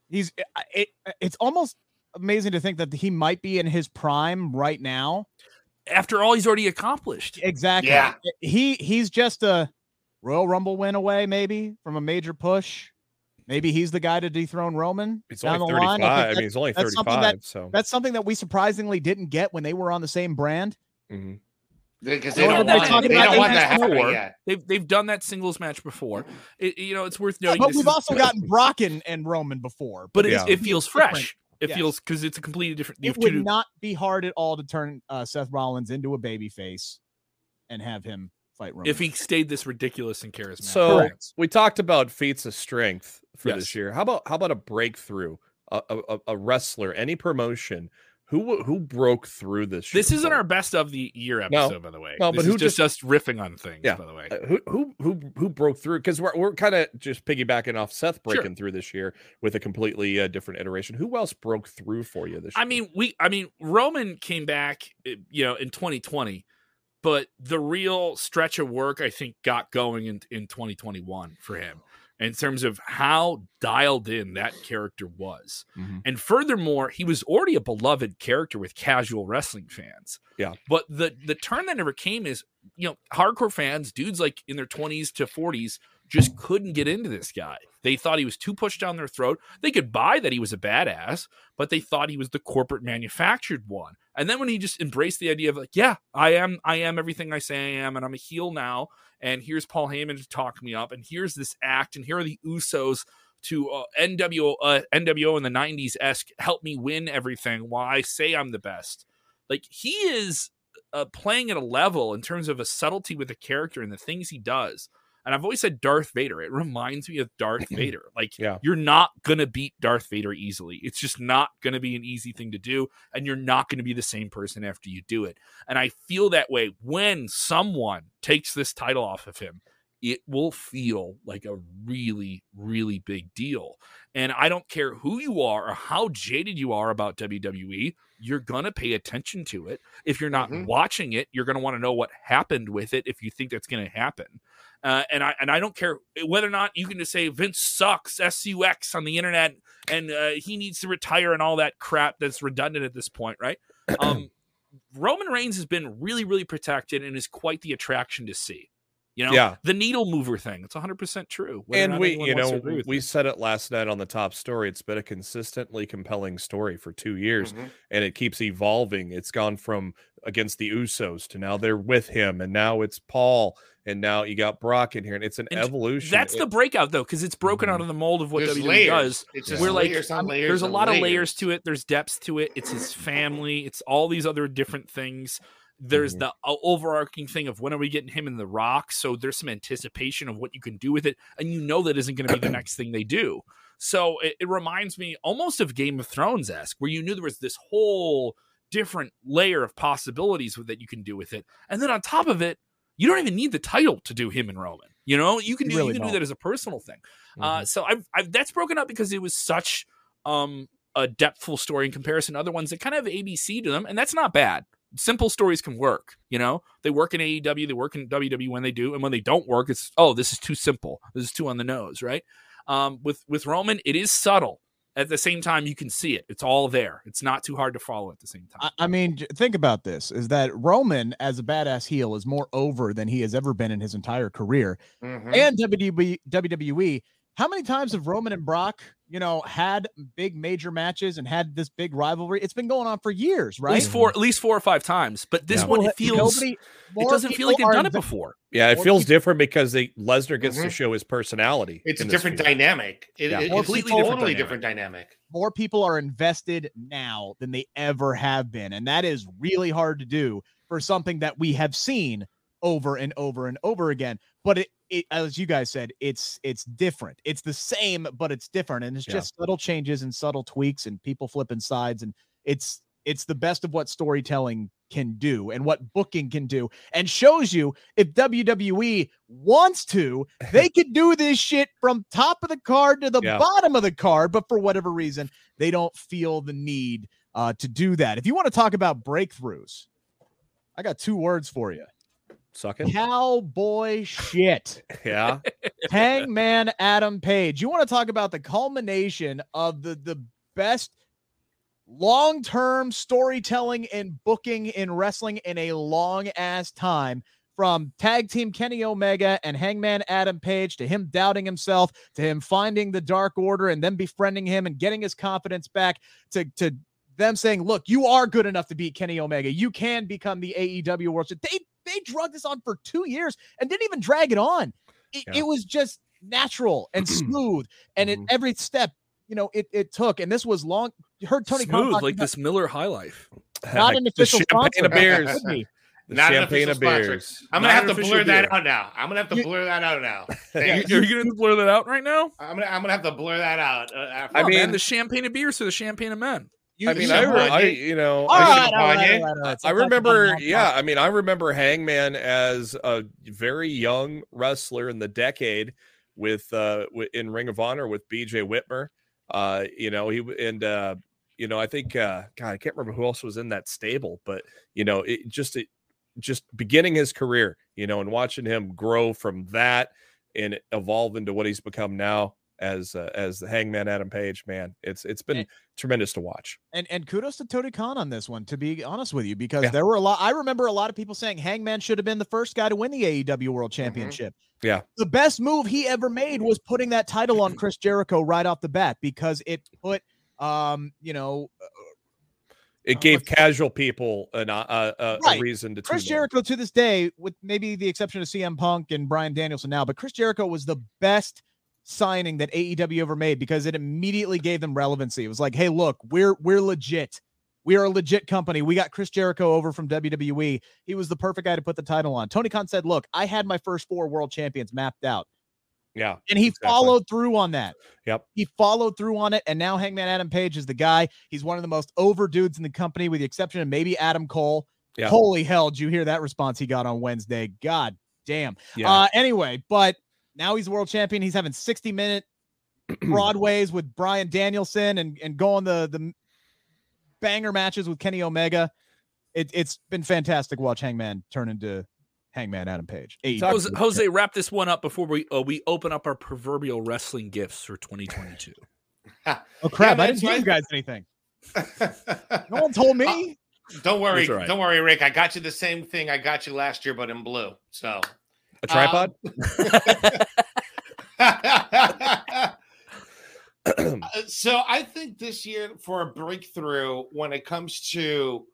[0.09, 1.75] he's it, it, it's almost
[2.15, 5.25] amazing to think that he might be in his prime right now.
[5.91, 7.39] after all he's already accomplished.
[7.43, 7.89] Exactly.
[7.91, 8.13] Yeah.
[8.41, 9.69] He he's just a
[10.21, 12.89] Royal Rumble win away, maybe from a major push.
[13.45, 15.99] Maybe he's the guy to dethrone Roman It's down only the 35.
[15.99, 16.01] line.
[16.01, 17.21] I, I mean, that- he's only 35.
[17.21, 20.35] that- so that's something that we surprisingly didn't get when they were on the same
[20.35, 20.77] brand.
[21.11, 21.39] mhm.
[22.01, 23.13] Because they know don't everybody want talking it.
[23.13, 24.11] They about don't the want that next happening war.
[24.11, 24.35] yet.
[24.45, 26.25] They've they've done that singles match before.
[26.59, 27.61] It, you know, it's worth Yeah, noting.
[27.61, 30.09] but this we've is- also gotten Brock and, and Roman before.
[30.13, 30.45] but it, Yeah.
[30.47, 31.35] it feels fresh.
[31.63, 31.77] It Yes.
[31.77, 33.01] feels because it's a completely different.
[33.03, 36.13] you it would two- not be hard at all to turn uh, Seth Rollins into
[36.13, 36.99] a baby face
[37.69, 38.89] and have him fight Roman.
[38.89, 40.63] if he stayed this ridiculous and charismatic.
[40.63, 41.33] So Correct.
[41.37, 43.59] we talked about feats of strength for Yes.
[43.59, 43.93] this year.
[43.93, 45.37] How about how about a breakthrough?
[45.71, 47.89] A, a, a- a wrestler, any promotion,
[48.33, 49.91] who who broke through this?
[49.91, 51.65] this isn't our best of the year No.
[51.65, 52.15] episode, by the way.
[52.19, 53.95] No, This but who just us riffing on things, Yeah.
[53.95, 54.27] by the way.
[54.31, 57.91] Uh, who who who who broke through because we're we're kind of just piggybacking off
[57.93, 58.35] Seth Sure.
[58.35, 60.95] breaking through this year with a completely uh, different iteration.
[60.95, 62.61] Who else broke through for you this year?
[62.61, 63.15] I mean, we.
[63.19, 66.45] I mean, Roman came back, eh, you know, in 2020,
[67.01, 71.81] but the real stretch of work I think got going in in 2021 for him
[72.23, 75.65] in terms of how dialed in that character was.
[75.77, 76.01] Mhm.
[76.05, 80.19] And furthermore, he was already a beloved character with casual wrestling fans.
[80.37, 80.53] Yeah.
[80.67, 82.43] But the the turn that never came is,
[82.75, 87.09] you know, hardcore fans, dudes like in their 20s to 40s, just couldn't get into
[87.09, 87.57] this guy.
[87.83, 89.39] They thought he was too pushed down their throat.
[89.61, 92.83] They could buy that he was a badass, but they thought he was the corporate
[92.83, 93.95] manufactured one.
[94.17, 96.99] And then when he just embraced the idea of like, yeah, I am, I am
[96.99, 98.87] everything I say I am, and I'm a heel now.
[99.19, 102.23] And here's Paul Heyman to talk me up, and here's this act, and here are
[102.23, 103.05] the Usos
[103.43, 108.01] to uh, NWO, uh, NWO in the '90s esque help me win everything while I
[108.01, 109.05] say I'm the best.
[109.49, 110.49] Like he is
[110.93, 113.97] uh, playing at a level in terms of a subtlety with the character and the
[113.97, 114.89] things he does.
[115.25, 116.41] And I've always said Darth Vader.
[116.41, 118.03] It reminds me of Darth Vader.
[118.15, 118.57] Like Yeah.
[118.61, 120.79] you're not gonna beat Darth Vader easily.
[120.83, 123.93] It's just not gonna be an easy thing to do, and you're not gonna be
[123.93, 125.37] the same person after you do it.
[125.67, 129.61] And I feel that way when someone takes this title off of him.
[130.03, 133.77] It will feel like a really, really big deal.
[134.13, 138.41] And I don't care who you are or how jaded you are about WWE, you're
[138.41, 139.79] going to pay attention to it.
[140.05, 140.65] If you're not Mhm.
[140.65, 143.49] watching it, you're going to want to know what happened with it if you think
[143.49, 144.41] that's going to happen.
[144.83, 147.57] Uh, and I and I don't care whether or not you can just say Vince
[147.57, 149.55] sucks, S U X on the internet,
[149.89, 153.37] and uh, he needs to retire and all that crap that's redundant at this point,
[153.39, 153.57] right?
[153.99, 154.31] Um,
[154.93, 158.69] Roman Reigns has been really, really protected and is quite the attraction to see.
[159.15, 159.57] You know, Yeah.
[159.63, 160.63] the needle mover thing.
[160.63, 161.63] It's 100% true.
[161.67, 163.03] whether and we, you know, we it.
[163.03, 164.69] said it last night on the top story.
[164.69, 167.69] It's been a consistently compelling story for two years, Mhm.
[167.91, 169.11] and it keeps evolving.
[169.11, 173.55] It's gone from against the Usos to now they're with him, and now it's Paul,
[173.85, 176.09] and now you got Brock in here, and it's an And evolution.
[176.09, 177.73] That's the breakout though, because it's broken Mhm.
[177.73, 178.89] out of the mold of what There's WWE layers.
[178.89, 179.25] does.
[179.35, 181.33] It's just We're like, layers on layers there's a on lot of layers layers.
[181.35, 181.61] to it.
[181.65, 182.51] There's depths to it.
[182.55, 183.65] It's his family.
[183.67, 185.39] It's all these other different things.
[185.85, 186.19] There's Mhm.
[186.19, 188.91] the o- overarching thing of when are we getting him in the rock?
[188.93, 191.97] So there's some anticipation of what you can do with it, and you know that
[191.97, 193.41] isn't going to be the next thing they do.
[193.79, 197.23] So it, it reminds me almost of Game of Thrones esque, where you knew there
[197.23, 198.35] was this whole
[198.71, 202.27] different layer of possibilities with that you can do with it, and then on top
[202.27, 202.57] of it,
[202.95, 204.87] you don't even need the title to do him and Roman.
[205.05, 206.09] You know, you can You do really you can don't.
[206.11, 206.97] do that as a personal thing.
[207.37, 207.43] Mm-hmm.
[207.43, 209.85] Uh, so I've, I've that's broken up because it was such
[210.25, 213.71] um a depthful story in comparison to other ones that kind of have ABC to
[213.71, 214.63] them, and that's not bad.
[214.95, 216.15] Simple stories can work.
[216.29, 219.11] You know, they work in AEW, they work in WWE when they do, and when
[219.11, 220.99] they don't work, it's oh, this is too simple.
[221.13, 222.23] This is too on the nose, right?
[222.67, 224.59] Um, with with Roman, it is subtle.
[224.95, 226.23] At the same time, you can see it.
[226.29, 227.01] It's all there.
[227.07, 228.69] It's not too hard to follow at the same time.
[228.77, 232.47] I, I mean, think about this: is that Roman as a badass heel is more
[232.53, 235.35] over than he has ever been in his entire career, Mhm.
[235.35, 236.19] and WWE.
[236.29, 237.01] WWE.
[237.35, 241.55] How many times have Roman and Brock, you know, had big major matches and had
[241.55, 242.39] this big rivalry?
[242.41, 243.71] It's been going on for years, right?
[243.71, 245.25] at least four, at least four or five times.
[245.29, 245.67] But this Yeah.
[245.67, 246.57] one, Well, it feels nobody-
[246.95, 248.35] it doesn't feel like they've done it before.
[248.51, 250.71] yeah, it feels people- different because they Lesnar gets to Mhm.
[250.71, 251.81] show his personality.
[251.85, 252.45] It's a different feud.
[252.45, 253.07] dynamic.
[253.17, 253.39] It, Yeah.
[253.39, 255.07] it- it's a completely totally different different dynamic.
[255.31, 258.73] more people are invested now than they ever have been.
[258.73, 262.27] And that is really hard to do for something that we have seen
[262.61, 264.19] over and over and over again.
[264.43, 267.19] But it, it as you guys said, it's it's different.
[267.25, 268.85] It's the same, but it's different.
[268.85, 269.13] And it's Yeah.
[269.13, 272.03] just subtle changes and subtle tweaks and people flipping sides.
[272.03, 272.13] And
[272.45, 277.09] it's It's the best of what storytelling can do and what booking can do, and
[277.09, 282.59] shows you if WWE wants to, they could do this shit from top of the
[282.61, 283.37] card to the Yeah.
[283.39, 284.31] bottom of the card.
[284.31, 288.17] But for whatever reason, they don't feel the need uh, to do that.
[288.17, 289.87] If you want to talk about breakthroughs,
[290.77, 291.85] I got two words for you
[292.55, 292.91] Suck it.
[292.91, 294.83] cowboy shit.
[295.05, 295.39] Yeah.
[295.91, 297.61] Hangman Adam Page.
[297.61, 300.21] You want to talk about the culmination of the the
[300.55, 300.95] best
[301.87, 307.21] long-term storytelling and booking in wrestling in a long ass time
[307.55, 312.39] from tag team Kenny Omega and Hangman Adam Page to him doubting himself to him
[312.39, 315.97] finding the dark order and then befriending him and getting his confidence back
[316.31, 316.71] to to
[317.17, 319.51] them saying, "Look, you are good enough to beat Kenny Omega.
[319.51, 323.35] You can become the AEW World." Champ." They they drug this on for two years
[323.59, 324.73] and didn't even drag it on.
[325.13, 325.39] It, Yeah.
[325.39, 327.65] it was just natural and smooth,
[327.95, 328.25] and at Mhm.
[328.29, 328.91] every step,
[329.27, 330.19] you know, it it took.
[330.19, 330.91] And this was long.
[331.19, 333.29] You heard Tony Smooth talk like about- this Miller High Life.
[333.73, 334.85] not an The official champagne sponsor.
[334.85, 335.31] of beers.
[335.41, 335.67] Could be.
[336.09, 337.09] The Not an champagne official of sponsor.
[337.11, 337.47] beers.
[337.53, 338.91] I'm gonna have to official blur that out now.
[338.93, 340.25] I'm gonna have to You- blur that out now.
[340.53, 340.97] Are you, you.
[340.97, 342.29] are you gonna blur that out right now?
[342.39, 343.89] I'm gonna I'm gonna have to blur that out.
[343.95, 346.49] Uh, after I I mean- mean, the champagne of beers or the champagne of men.
[346.83, 348.99] You- I mean, I, re- I you know, I, right, should- all right, all right,
[348.99, 349.21] Champagne.
[349.21, 349.47] all right, all right.
[349.51, 354.99] I Sometimes remember, yeah, I mean, I remember Hangman as a very young wrestler in
[354.99, 355.73] the decade
[356.15, 358.87] with uh in Ring of Honor with BJ Whitmer.
[359.31, 360.95] Uh, you know, he and uh,
[361.37, 364.21] you know, I think uh God, I can't remember who else was in that stable,
[364.25, 364.43] but
[364.75, 365.67] you know, it just it
[366.19, 369.89] just beginning his career, you know, and watching him grow from that
[370.35, 374.75] and evolve into what he's become now as uh, as the Hangman Adam Page, man.
[374.83, 376.59] It's it's been And- tremendous to watch.
[376.73, 379.63] And and kudos to Tony Khan on this one, to be honest with you, because
[379.63, 379.69] Yeah.
[379.71, 380.19] there were a lot.
[380.21, 382.75] I remember a lot of people saying Hangman should have been the first guy to
[382.75, 384.33] win the AEW World Championship.
[384.61, 384.81] Yeah.
[384.97, 388.61] The best move he ever made was putting that title on Chris Jericho right off
[388.61, 390.01] the bat because it put
[390.39, 391.49] um, you know,
[392.85, 395.37] It Uh, gave let's- casual people an, uh, uh, uh, Right.
[395.37, 396.17] a reason to Chris tune in.
[396.17, 399.85] Jericho to this day, with maybe the exception of CM Punk and Bryan Danielson now,
[399.85, 401.43] but Chris Jericho was the best
[401.83, 405.25] signing that AEW ever made because it immediately gave them relevancy.
[405.25, 407.21] It was like, hey, look, we're we're legit.
[407.65, 408.61] We are a legit company.
[408.61, 410.59] We got Chris Jericho over from WWE.
[410.85, 412.27] He was the perfect guy to put the title on.
[412.27, 415.27] Tony Khan said, look, I had my first four world champions mapped out.
[415.95, 416.15] Yeah.
[416.29, 416.67] And he Exactly.
[416.67, 417.75] followed through on that.
[418.05, 418.25] Yep.
[418.33, 419.43] He followed through on it.
[419.47, 421.07] And now Hangman Adam Page is the guy.
[421.29, 423.97] He's one of the most over dudes in the company, with the exception of maybe
[423.97, 424.67] Adam Cole.
[424.97, 425.07] Yeah.
[425.07, 427.51] Holy hell, did you hear that response he got on Wednesday?
[427.61, 428.57] God damn.
[428.75, 428.91] Yeah.
[428.91, 429.95] Uh, anyway, but
[430.35, 431.21] now he's world champion.
[431.21, 432.23] He's having 60 minute
[433.01, 436.11] broadways with Bryan Danielson and, and going the the
[437.21, 438.69] banger matches with Kenny Omega.
[439.33, 441.85] It, it's been fantastic watch Hangman turn into
[442.31, 443.17] Hangman Adam Page.
[443.25, 443.39] AEW.
[443.39, 446.81] Talk- Jose, Jose, wrap this one up before we uh, we open up our proverbial
[446.81, 448.53] wrestling gifts for 2022.
[449.25, 449.97] oh crap!
[449.97, 451.05] Yeah, I didn't give you guys anything.
[452.49, 453.37] No one told me.
[453.81, 454.47] don't worry, That's all right.
[454.47, 455.01] don't worry, Rick.
[455.01, 457.51] I got you the same thing I got you last year, but in blue.
[457.71, 457.99] So
[458.63, 459.13] a tripod?
[463.65, 468.45] Uh, so I think this year for a breakthrough when it comes to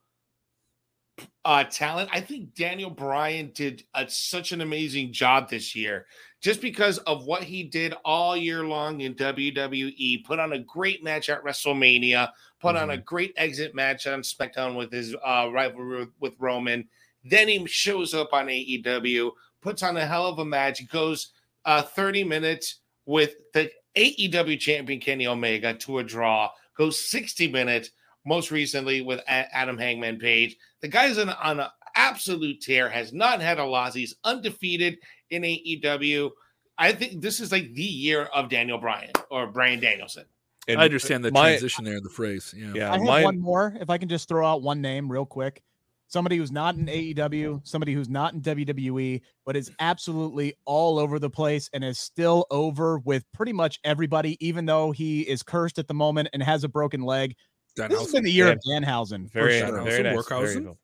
[1.43, 6.06] uh talent, I think Daniel Bryan did a, such an amazing job this year
[6.41, 10.24] just because of what he did all year long in WWE.
[10.26, 12.30] Put on a great match at WrestleMania,
[12.62, 16.88] put on a great exit match on SmackDown with his uh, rivalry with Roman.
[17.24, 21.32] Then he shows up on AEW, puts on a hell of a match, goes
[21.65, 27.89] uh, 30 minutes with the AEW champion Kenny Omega to a draw, goes 60 minutes,
[28.26, 30.56] most recently with A- Adam Hangman Page.
[30.82, 33.93] The guy's on, on an absolute tear, has not had a loss.
[33.93, 36.32] He's undefeated in AEW.
[36.78, 40.26] I think this is like the year of Daniel Bryan or Bryan Danielson.
[40.67, 42.54] And I understand the my- transition there, the phrase.
[42.56, 42.74] Yeah.
[42.74, 43.76] Yeah, I have mine- one more.
[43.80, 45.63] If I can just throw out one name real quick.
[46.10, 51.19] Somebody who's not in AEW, somebody who's not in WWE, but is absolutely all over
[51.19, 55.78] the place and is still over with pretty much everybody, even though he is cursed
[55.78, 57.36] at the moment and has a broken leg.
[57.76, 58.54] Dan This has been the year Yeah.
[58.54, 59.32] of Danhausen.
[59.32, 59.84] for very, sure.
[59.84, 60.04] very Workhausen, nice.
[60.04, 60.65] very Workhausen.
[60.65, 60.78] cool.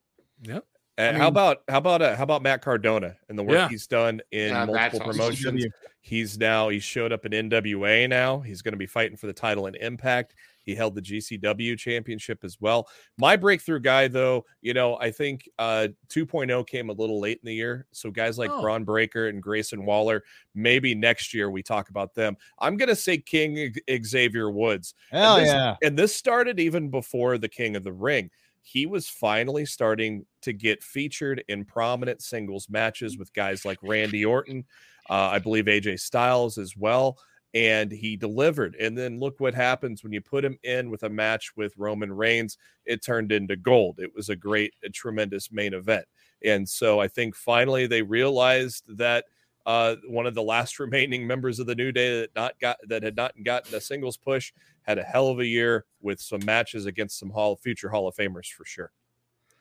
[0.43, 0.59] Yeah.
[0.97, 3.67] Uh, I how about how about uh, how about Matt Cardona and the work Yeah.
[3.67, 5.11] he's done in Yeah, that's multiple awesome.
[5.19, 5.65] promotions?
[6.01, 8.41] He's now he showed up in NWA now.
[8.41, 10.35] He's going to be fighting for the title in Impact.
[10.65, 12.89] He held the GCW championship as well.
[13.17, 17.45] My breakthrough guy, though, you know, I think uh 2.0 came a little late in
[17.47, 17.85] the year.
[17.91, 18.61] So guys like Oh.
[18.61, 20.23] Bron Breakker and Grayson Waller,
[20.53, 22.35] maybe next year we talk about them.
[22.59, 23.73] I'm going to say King
[24.03, 24.93] Xavier Woods.
[25.11, 25.75] Hell this- yeah.
[25.83, 28.29] And this started even before the King of the Ring.
[28.67, 34.25] He was finally starting to get featured in prominent singles matches with guys like Randy
[34.25, 34.65] Orton,
[35.07, 37.19] uh, I believe AJ Styles as well.
[37.55, 38.75] And he delivered.
[38.75, 42.11] And then look what happens when you put him in with a match with Roman
[42.11, 42.57] Reigns.
[42.85, 43.99] It turned into gold.
[43.99, 46.05] It was a great, a tremendous main event.
[46.43, 49.23] And so I think finally they realized that
[49.65, 53.01] uh, one of the last remaining members of the New Day that not got that
[53.03, 56.85] had not gotten a singles push had a hell of a year with some matches
[56.85, 58.91] against some Hall future Hall of Famers for sure.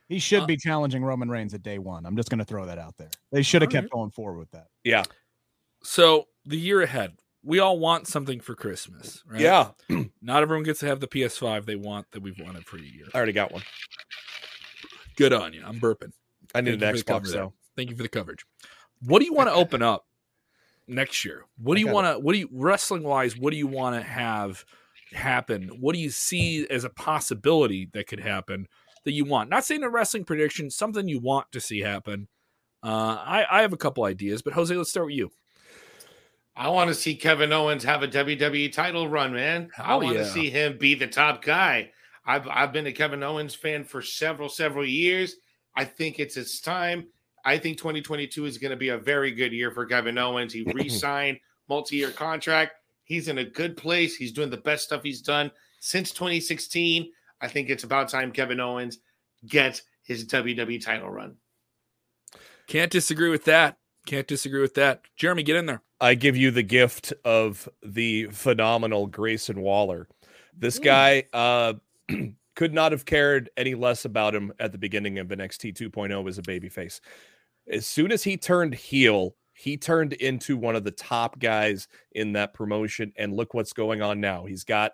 [0.08, 2.04] He should Uh, be challenging Roman Reigns at day one.
[2.04, 3.08] I'm just going to throw that out there.
[3.30, 4.66] They should have kept going forward with that.
[4.82, 5.04] Yeah,
[5.82, 7.12] So the year ahead,
[7.44, 9.40] we all want something for Christmas, right?
[9.40, 9.70] yeah.
[10.22, 13.06] Not everyone gets to have the PS5 they want that we've wanted for a year.
[13.12, 13.62] I already got one.
[15.16, 15.62] Good on you.
[15.64, 16.12] I'm burping.
[16.54, 17.52] I need Thank an you for the cover Xbox though.
[17.76, 18.44] Thank you for the coverage.
[19.02, 20.06] What do you want to open up
[20.88, 21.44] next year?
[21.58, 22.18] What do you want to?
[22.18, 23.36] What do you wrestling wise?
[23.36, 24.64] What do you want to have
[25.12, 25.68] happen?
[25.80, 28.66] What do you see as a possibility that could happen
[29.04, 29.50] that you want?
[29.50, 32.28] Not saying a wrestling prediction, something you want to see happen.
[32.82, 35.30] Uh, I, I have a couple ideas, but Jose, let's start with you.
[36.56, 39.70] I want to see Kevin Owens have a WWE title run, man.
[39.76, 40.22] I want yeah.
[40.22, 41.90] to see him be the top guy.
[42.26, 45.36] I've I've been a Kevin Owens fan for several several years.
[45.76, 47.06] I think it's his time.
[47.44, 50.52] I think 2022 is going to be a very good year for Kevin Owens.
[50.52, 51.38] He re-signed
[51.68, 52.72] multi-year contract.
[53.02, 54.16] He's in a good place.
[54.16, 57.10] He's doing the best stuff he's done since 2016.
[57.40, 58.98] I think it's about time Kevin Owens
[59.46, 61.36] gets his WWE title run.
[62.66, 63.76] Can't disagree with that.
[64.06, 65.02] Can't disagree with that.
[65.16, 65.82] Jeremy, get in there.
[66.00, 70.08] I give you the gift of the phenomenal Grayson Waller.
[70.56, 70.84] This Mm.
[70.84, 71.74] guy uh,
[72.56, 76.38] could not have cared any less about him at the beginning of NXT 2.0 as
[76.38, 77.00] a babyface.
[77.70, 82.32] As soon as he turned heel, he turned into one of the top guys in
[82.32, 83.12] that promotion.
[83.16, 84.44] And look what's going on now.
[84.44, 84.92] He's got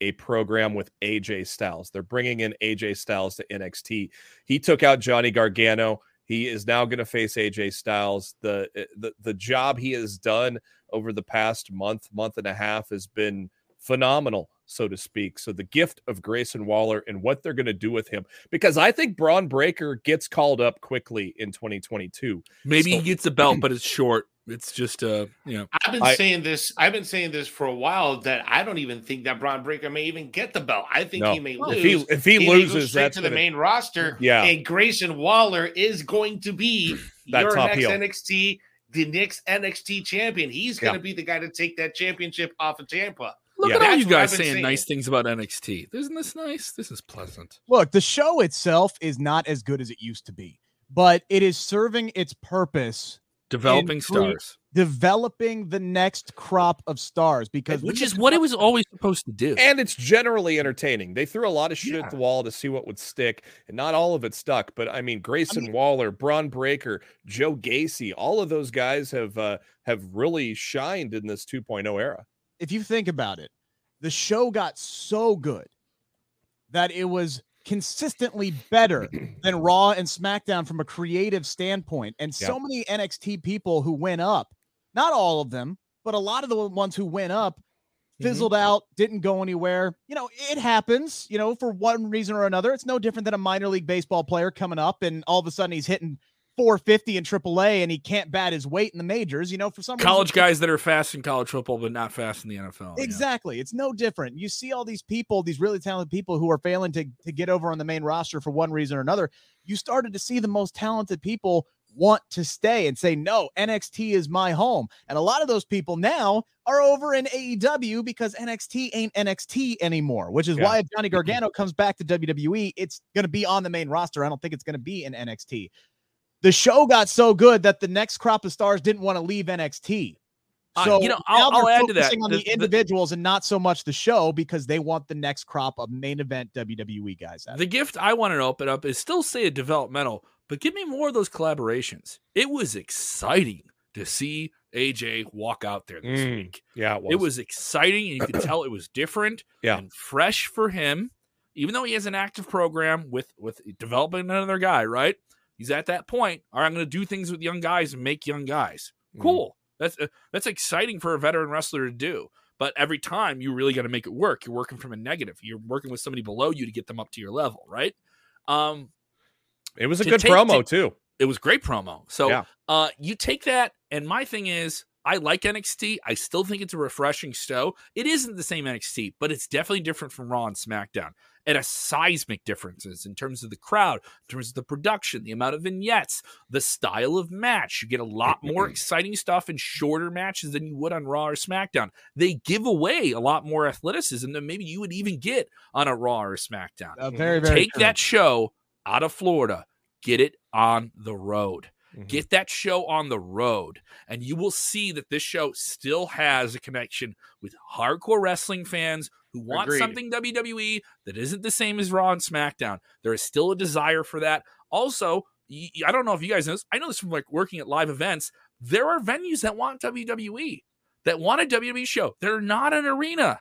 [0.00, 1.90] a program with AJ Styles.
[1.90, 4.10] They're bringing in AJ Styles to NXT.
[4.44, 6.00] He took out Johnny Gargano.
[6.30, 8.36] He is now going to face AJ Styles.
[8.40, 10.60] The, eh, the the job he has done
[10.92, 15.40] over the past month, month and a half has been phenomenal, so to speak.
[15.40, 18.78] So the gift of Grayson Waller and what they're going to do with him, because
[18.78, 22.44] I think Bron Breakker gets called up quickly in 2022.
[22.64, 24.28] Maybe So- he gets a belt, but it's short.
[24.50, 26.72] It's just uh, you know, I've been I- saying this.
[26.76, 29.90] I've been saying this for a while that I don't even think that Bron Breakker
[29.90, 30.86] may even get the belt.
[30.92, 31.32] I think No.
[31.32, 31.76] he may lose.
[31.76, 34.16] If he if he He loses, straight that's to the gonna- main roster.
[34.20, 34.44] Yeah.
[34.44, 36.96] and Grayson Waller is going to be
[37.28, 37.90] That your top next heel.
[37.90, 38.58] NXT,
[38.90, 40.50] the next NXT champion.
[40.50, 41.02] He's going to Yeah.
[41.02, 43.34] be the guy to take that championship off of Ciampa.
[43.56, 43.76] look Yeah.
[43.76, 44.62] at all That's you guys I've saying saying.
[44.62, 45.88] nice things about NXT.
[45.92, 46.72] Isn't this nice?
[46.72, 47.60] This is pleasant.
[47.68, 50.58] Look, the show itself is not as good as it used to be,
[50.92, 53.19] but it is serving its purpose,
[53.50, 58.84] Developing stars, developing the next crop of stars because which is what it was always
[58.90, 59.54] supposed to do.
[59.58, 61.14] and it's generally entertaining.
[61.14, 62.04] They threw a lot of shit Yeah.
[62.04, 64.72] at the wall to see what would stick, and not all of it stuck.
[64.76, 69.36] But I mean, Grayson mean- Waller, Bron Breakker, Joe Gacy, all of those guys have
[69.36, 72.24] uh, have really shined in this 2.0 era.
[72.60, 73.50] if you think about it,
[74.00, 75.66] the show got so good
[76.70, 79.08] that it was consistently better
[79.42, 82.16] than Raw and SmackDown from a creative standpoint.
[82.18, 84.48] And so many NXT people who went up,
[84.94, 87.60] not all of them, but a lot of the ones who went up
[88.20, 88.28] Mm-hmm.
[88.28, 89.96] fizzled out, didn't go anywhere.
[90.06, 92.72] You know, it happens, you know, for one reason or another.
[92.74, 95.50] It's no different than a minor league baseball player coming up and all of a
[95.50, 96.18] sudden he's hitting
[96.56, 99.50] 450 in AAA and he can't bat his weight in the majors.
[99.50, 102.12] You know, for some reason- college guys that are fast in college football, but not
[102.12, 102.94] fast in the NFL.
[102.98, 103.04] yeah.
[103.04, 103.60] Exactly.
[103.60, 104.38] It's no different.
[104.38, 107.48] You see all these people, these really talented people who are failing to, to get
[107.48, 109.30] over on the main roster for one reason or another.
[109.64, 114.12] You started to see the most talented people want to stay and say, no, NXT
[114.12, 114.86] is my home.
[115.08, 119.74] And a lot of those people now are over in AEW because NXT ain't NXT
[119.80, 120.64] anymore, which is Yeah.
[120.64, 123.88] why if Johnny Gargano comes back to WWE, it's going to be on the main
[123.88, 124.24] roster.
[124.24, 125.68] I don't think it's going to be in NXT.
[126.42, 129.46] The show got so good that the next crop of stars didn't want to leave
[129.46, 130.16] NXT.
[130.76, 132.02] Uh, So you know, now I'll- they're I'll add to that.
[132.04, 135.08] focusing on The- the, the- individuals and not so much the show because they want
[135.08, 137.46] the next crop of main event WWE guys.
[137.48, 137.70] out The it.
[137.70, 141.08] gift I want to open up is still say a developmental, but give me more
[141.08, 142.18] of those collaborations.
[142.34, 146.62] It was exciting to see AJ walk out there this Mm, week.
[146.76, 147.12] Yeah, it was.
[147.12, 149.78] It was exciting, and you could tell it was different Yeah.
[149.78, 151.10] and fresh for him.
[151.56, 155.16] Even though he has an active program with with developing another guy, right?
[155.60, 156.40] He's at that point.
[156.52, 158.92] All right, I'm going to do things with young guys and make young guys.
[159.14, 159.20] Mhm.
[159.20, 159.56] Cool.
[159.78, 162.28] That's uh, that's exciting for a veteran wrestler to do.
[162.58, 164.46] But every time you really got to make it work.
[164.46, 165.36] You're working from a negative.
[165.42, 167.94] You're working with somebody below you to get them up to your level, right?
[168.48, 168.88] Um,
[169.76, 170.96] It was a good take- promo to- too.
[171.18, 172.10] it was great promo.
[172.10, 172.44] So Yeah.
[172.68, 175.98] uh you take that and my thing is I like NXT.
[176.06, 177.74] I still think it's a refreshing show.
[177.94, 181.12] It isn't the same NXT, but it's definitely different from Raw and SmackDown.
[181.46, 185.32] At a seismic differences in terms of the crowd, in terms of the production, the
[185.32, 187.80] amount of vignettes, the style of match.
[187.82, 191.28] You get a lot more exciting stuff in shorter matches than you would on Raw
[191.28, 191.88] or SmackDown.
[192.14, 195.96] They give away a lot more athleticism than maybe you would even get on a
[195.96, 196.98] Raw or SmackDown.
[196.98, 197.80] Uh, very, very Take true.
[197.80, 198.52] that show
[198.86, 199.64] out of Florida,
[200.02, 201.70] get it on the road.
[201.96, 202.06] Mhm.
[202.08, 206.54] Get that show on the road, and you will see that this show still has
[206.54, 209.78] a connection with hardcore wrestling fans who want Agreed.
[209.78, 212.78] something WWE that isn't the same as Raw and SmackDown.
[213.02, 214.44] There is still a desire for that.
[214.70, 216.64] Also, I don't know if you guys know this.
[216.72, 218.30] I know this from like working at live events.
[218.60, 220.62] There are venues that want WWE,
[221.04, 222.14] that want a WWE show.
[222.20, 223.40] They're not an arena,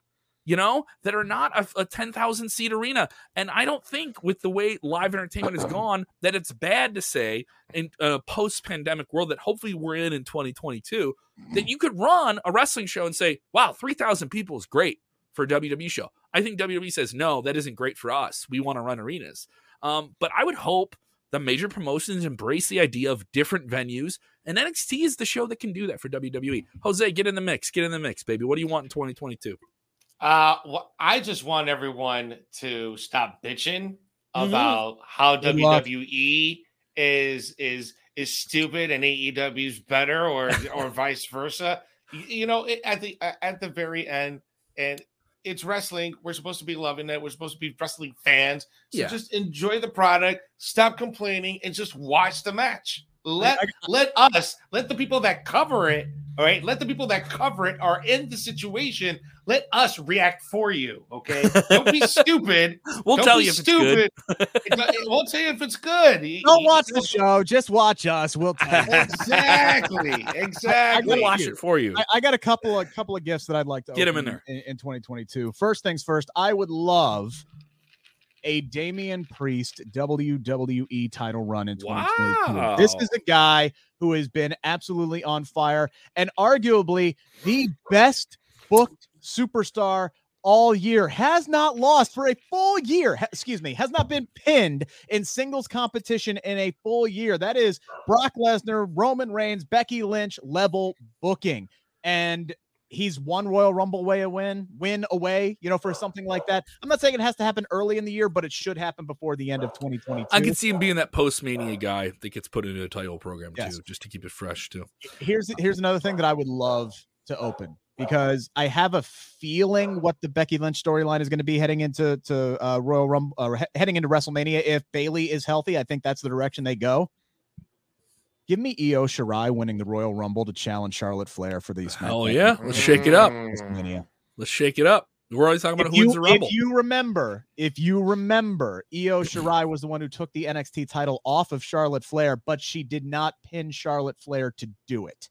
[0.50, 3.08] you know, that are not a, a 10,000 seat arena.
[3.36, 7.04] And I don't think with the way live entertainment has gone that it's bad to
[7.04, 11.14] say in a post pandemic world that hopefully we're in in 2022
[11.54, 14.97] that you could run a wrestling show and say, wow, 3,000 people is great
[15.34, 16.08] for a WWE show.
[16.34, 18.47] I think WWE says, no, that isn't great for us.
[18.50, 19.47] We want to run arenas.
[19.84, 20.95] Um, but I would hope
[21.32, 25.60] the major promotions embrace the idea of different venues, and NXT is the show that
[25.60, 26.66] can do that for WWE.
[26.82, 27.70] Jose, get in the mix.
[27.70, 28.45] Get in the mix, baby.
[28.45, 29.56] What do you want in 2022?
[30.20, 33.98] Uh, well, I just want everyone to stop bitching
[34.36, 34.48] Mhm.
[34.50, 35.86] about how Good luck.
[35.86, 36.64] WWE
[36.96, 41.82] is is is stupid and AEW is better, or or vice versa.
[42.12, 44.42] You, you know, it, at the at the very end,
[44.78, 45.02] and
[45.46, 46.14] it's wrestling.
[46.22, 47.22] We're supposed to be loving it.
[47.22, 48.64] We're supposed to be wrestling fans.
[48.92, 49.08] So Yeah.
[49.08, 50.42] just enjoy the product.
[50.58, 53.06] Stop complaining and just watch the match.
[53.26, 56.08] Let let us let the people that cover it.
[56.38, 59.20] All right, let the people that cover it are in the situation.
[59.46, 61.04] Let us react for you.
[61.12, 62.80] Okay, don't be stupid.
[63.04, 63.98] We'll Don't tell be you if it's good.
[64.00, 66.22] It, it won't tell you if it's good.
[66.46, 67.44] Don't watch the show.
[67.44, 68.38] Just watch us.
[68.38, 69.02] We'll tell you.
[69.02, 70.26] Exactly.
[70.36, 71.16] Exactly.
[71.16, 71.94] We'll watch it for you.
[71.98, 74.20] I, I got a couple of couple of gifts that I'd like to get open
[74.20, 74.44] in there.
[74.48, 75.52] in, in 2022.
[75.54, 77.46] First things first, I would love
[78.44, 82.82] a Damian Priest WWE title run in 2022.
[82.82, 88.38] This is a guy who has been absolutely on fire and arguably the best
[88.70, 90.10] booked superstar
[90.42, 94.26] all year has not lost for a full year ha- excuse me has not been
[94.36, 100.02] pinned in singles competition in a full year that is Brock Lesnar, Roman Reigns, Becky
[100.02, 101.70] Lynch level booking.
[102.04, 102.56] And
[102.90, 106.66] he's one Royal Rumble way a win, win away, you know, for something like that.
[106.84, 109.06] I'm not saying it has to happen early in the year, but it should happen
[109.06, 110.28] before the end of 2022.
[110.32, 113.18] I can see him being that post mania guy that gets put into a title
[113.18, 113.76] program Yes.
[113.76, 114.86] too, just to keep it fresh too.
[115.20, 116.94] here's here's another thing that I would love
[117.28, 121.44] to open because I have a feeling what the Becky Lynch storyline is going to
[121.44, 124.64] be heading into to uh, Royal Rumble, uh, heading into WrestleMania.
[124.66, 127.10] If Bayley is healthy, I think that's the direction they go.
[128.50, 131.93] Give me Io Shirai winning the Royal Rumble to challenge Charlotte Flair for these.
[131.93, 133.32] Hell yeah, let's shake it up.
[134.38, 135.08] Let's shake it up.
[135.32, 136.47] We're always talking about If who wins the rumble.
[136.47, 140.89] if you remember, if you remember, Io Shirai was the one who took the NXT
[140.89, 145.30] title off of Charlotte Flair, but she did not pin Charlotte Flair to do it.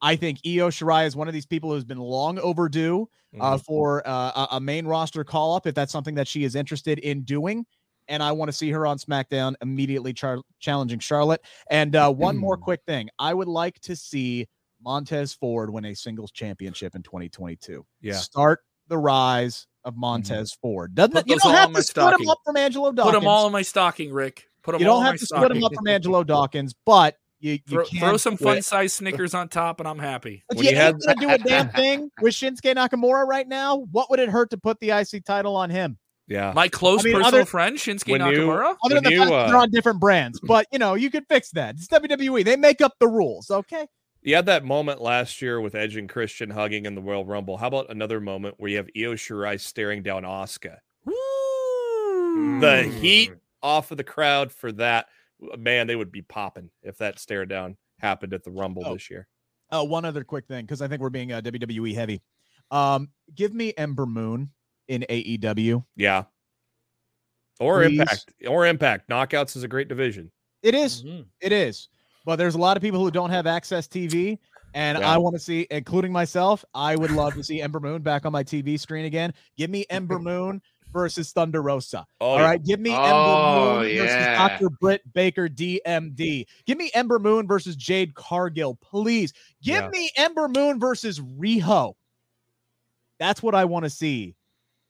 [0.00, 3.64] I think Io Shirai is one of these people who's been long overdue uh, Mhm.
[3.66, 6.98] for uh, a- a main roster call up if that's something that she is interested
[6.98, 7.66] in doing.
[8.08, 11.42] And I want to see her on SmackDown immediately char- challenging Charlotte.
[11.70, 14.48] And uh, one more quick thing I would like to see
[14.82, 17.84] Montez Ford win a singles championship in 2022.
[18.00, 18.14] yeah.
[18.14, 20.94] Start the rise of Montez Ford.
[20.94, 23.12] Doesn't Put it, you don't have to split him up from Angelo Dawkins.
[23.12, 24.48] Put them all in my stocking, Rick.
[24.62, 25.04] Put them all in my stock.
[25.04, 25.64] you don't have to split them stocking.
[25.64, 29.80] up from Angelo Dawkins, but you, you Throw, throw some fun size Snickers on top,
[29.80, 30.42] and I'm happy.
[30.48, 33.76] When you you had- gonna do a damn thing with Shinsuke Nakamura right now.
[33.92, 35.98] What would it hurt to put the IC title on him?
[36.28, 36.52] Yeah.
[36.54, 38.76] My close I mean, personal other- friend Shinsuke When you- Nakamura.
[38.84, 41.10] Other than the you, fact that they're uh, on different brands, but you know you
[41.10, 41.76] could fix that.
[41.76, 42.44] It's WWE.
[42.44, 43.50] They make up the rules.
[43.50, 43.86] Okay.
[44.22, 47.56] You had that moment last year with Edge and Christian hugging in the Royal Rumble.
[47.56, 50.78] How about another moment where you have Io Shirai staring down Asuka?
[51.04, 52.60] Woo!
[52.60, 52.98] The Mm.
[53.00, 55.06] heat off of the crowd for that.
[55.56, 58.94] Man, they would be popping if that stare down happened at the Rumble Oh.
[58.94, 59.28] this year.
[59.70, 62.20] Oh, one other quick thing because I think we're being uh, WWE heavy.
[62.70, 64.50] Um, give me Ember Moon
[64.88, 65.84] in AEW.
[65.96, 66.24] Yeah.
[67.60, 68.00] Or Please.
[68.00, 68.32] Impact.
[68.46, 69.08] Or Impact.
[69.08, 70.30] Knockouts is a great division.
[70.62, 71.04] It is.
[71.04, 71.26] Mhm.
[71.40, 71.88] It is.
[72.24, 74.38] But there's a lot of people who don't have access TV.
[74.74, 75.12] And Yeah.
[75.14, 78.32] I want to see, including myself, I would love to see Ember Moon back on
[78.32, 79.32] my TV screen again.
[79.56, 80.60] Give me Ember Moon
[80.92, 82.06] versus Thunder Rosa.
[82.20, 82.44] Oh, All yeah.
[82.44, 82.62] right.
[82.64, 84.02] Give me Oh, Ember Moon yeah.
[84.02, 84.70] versus Dr.
[84.80, 86.46] Britt Baker DMD.
[86.66, 89.32] Give me Ember Moon versus Jade Cargill, please.
[89.62, 89.88] Give Yeah.
[89.88, 91.94] me Ember Moon versus Riho.
[93.18, 94.36] That's what I want to see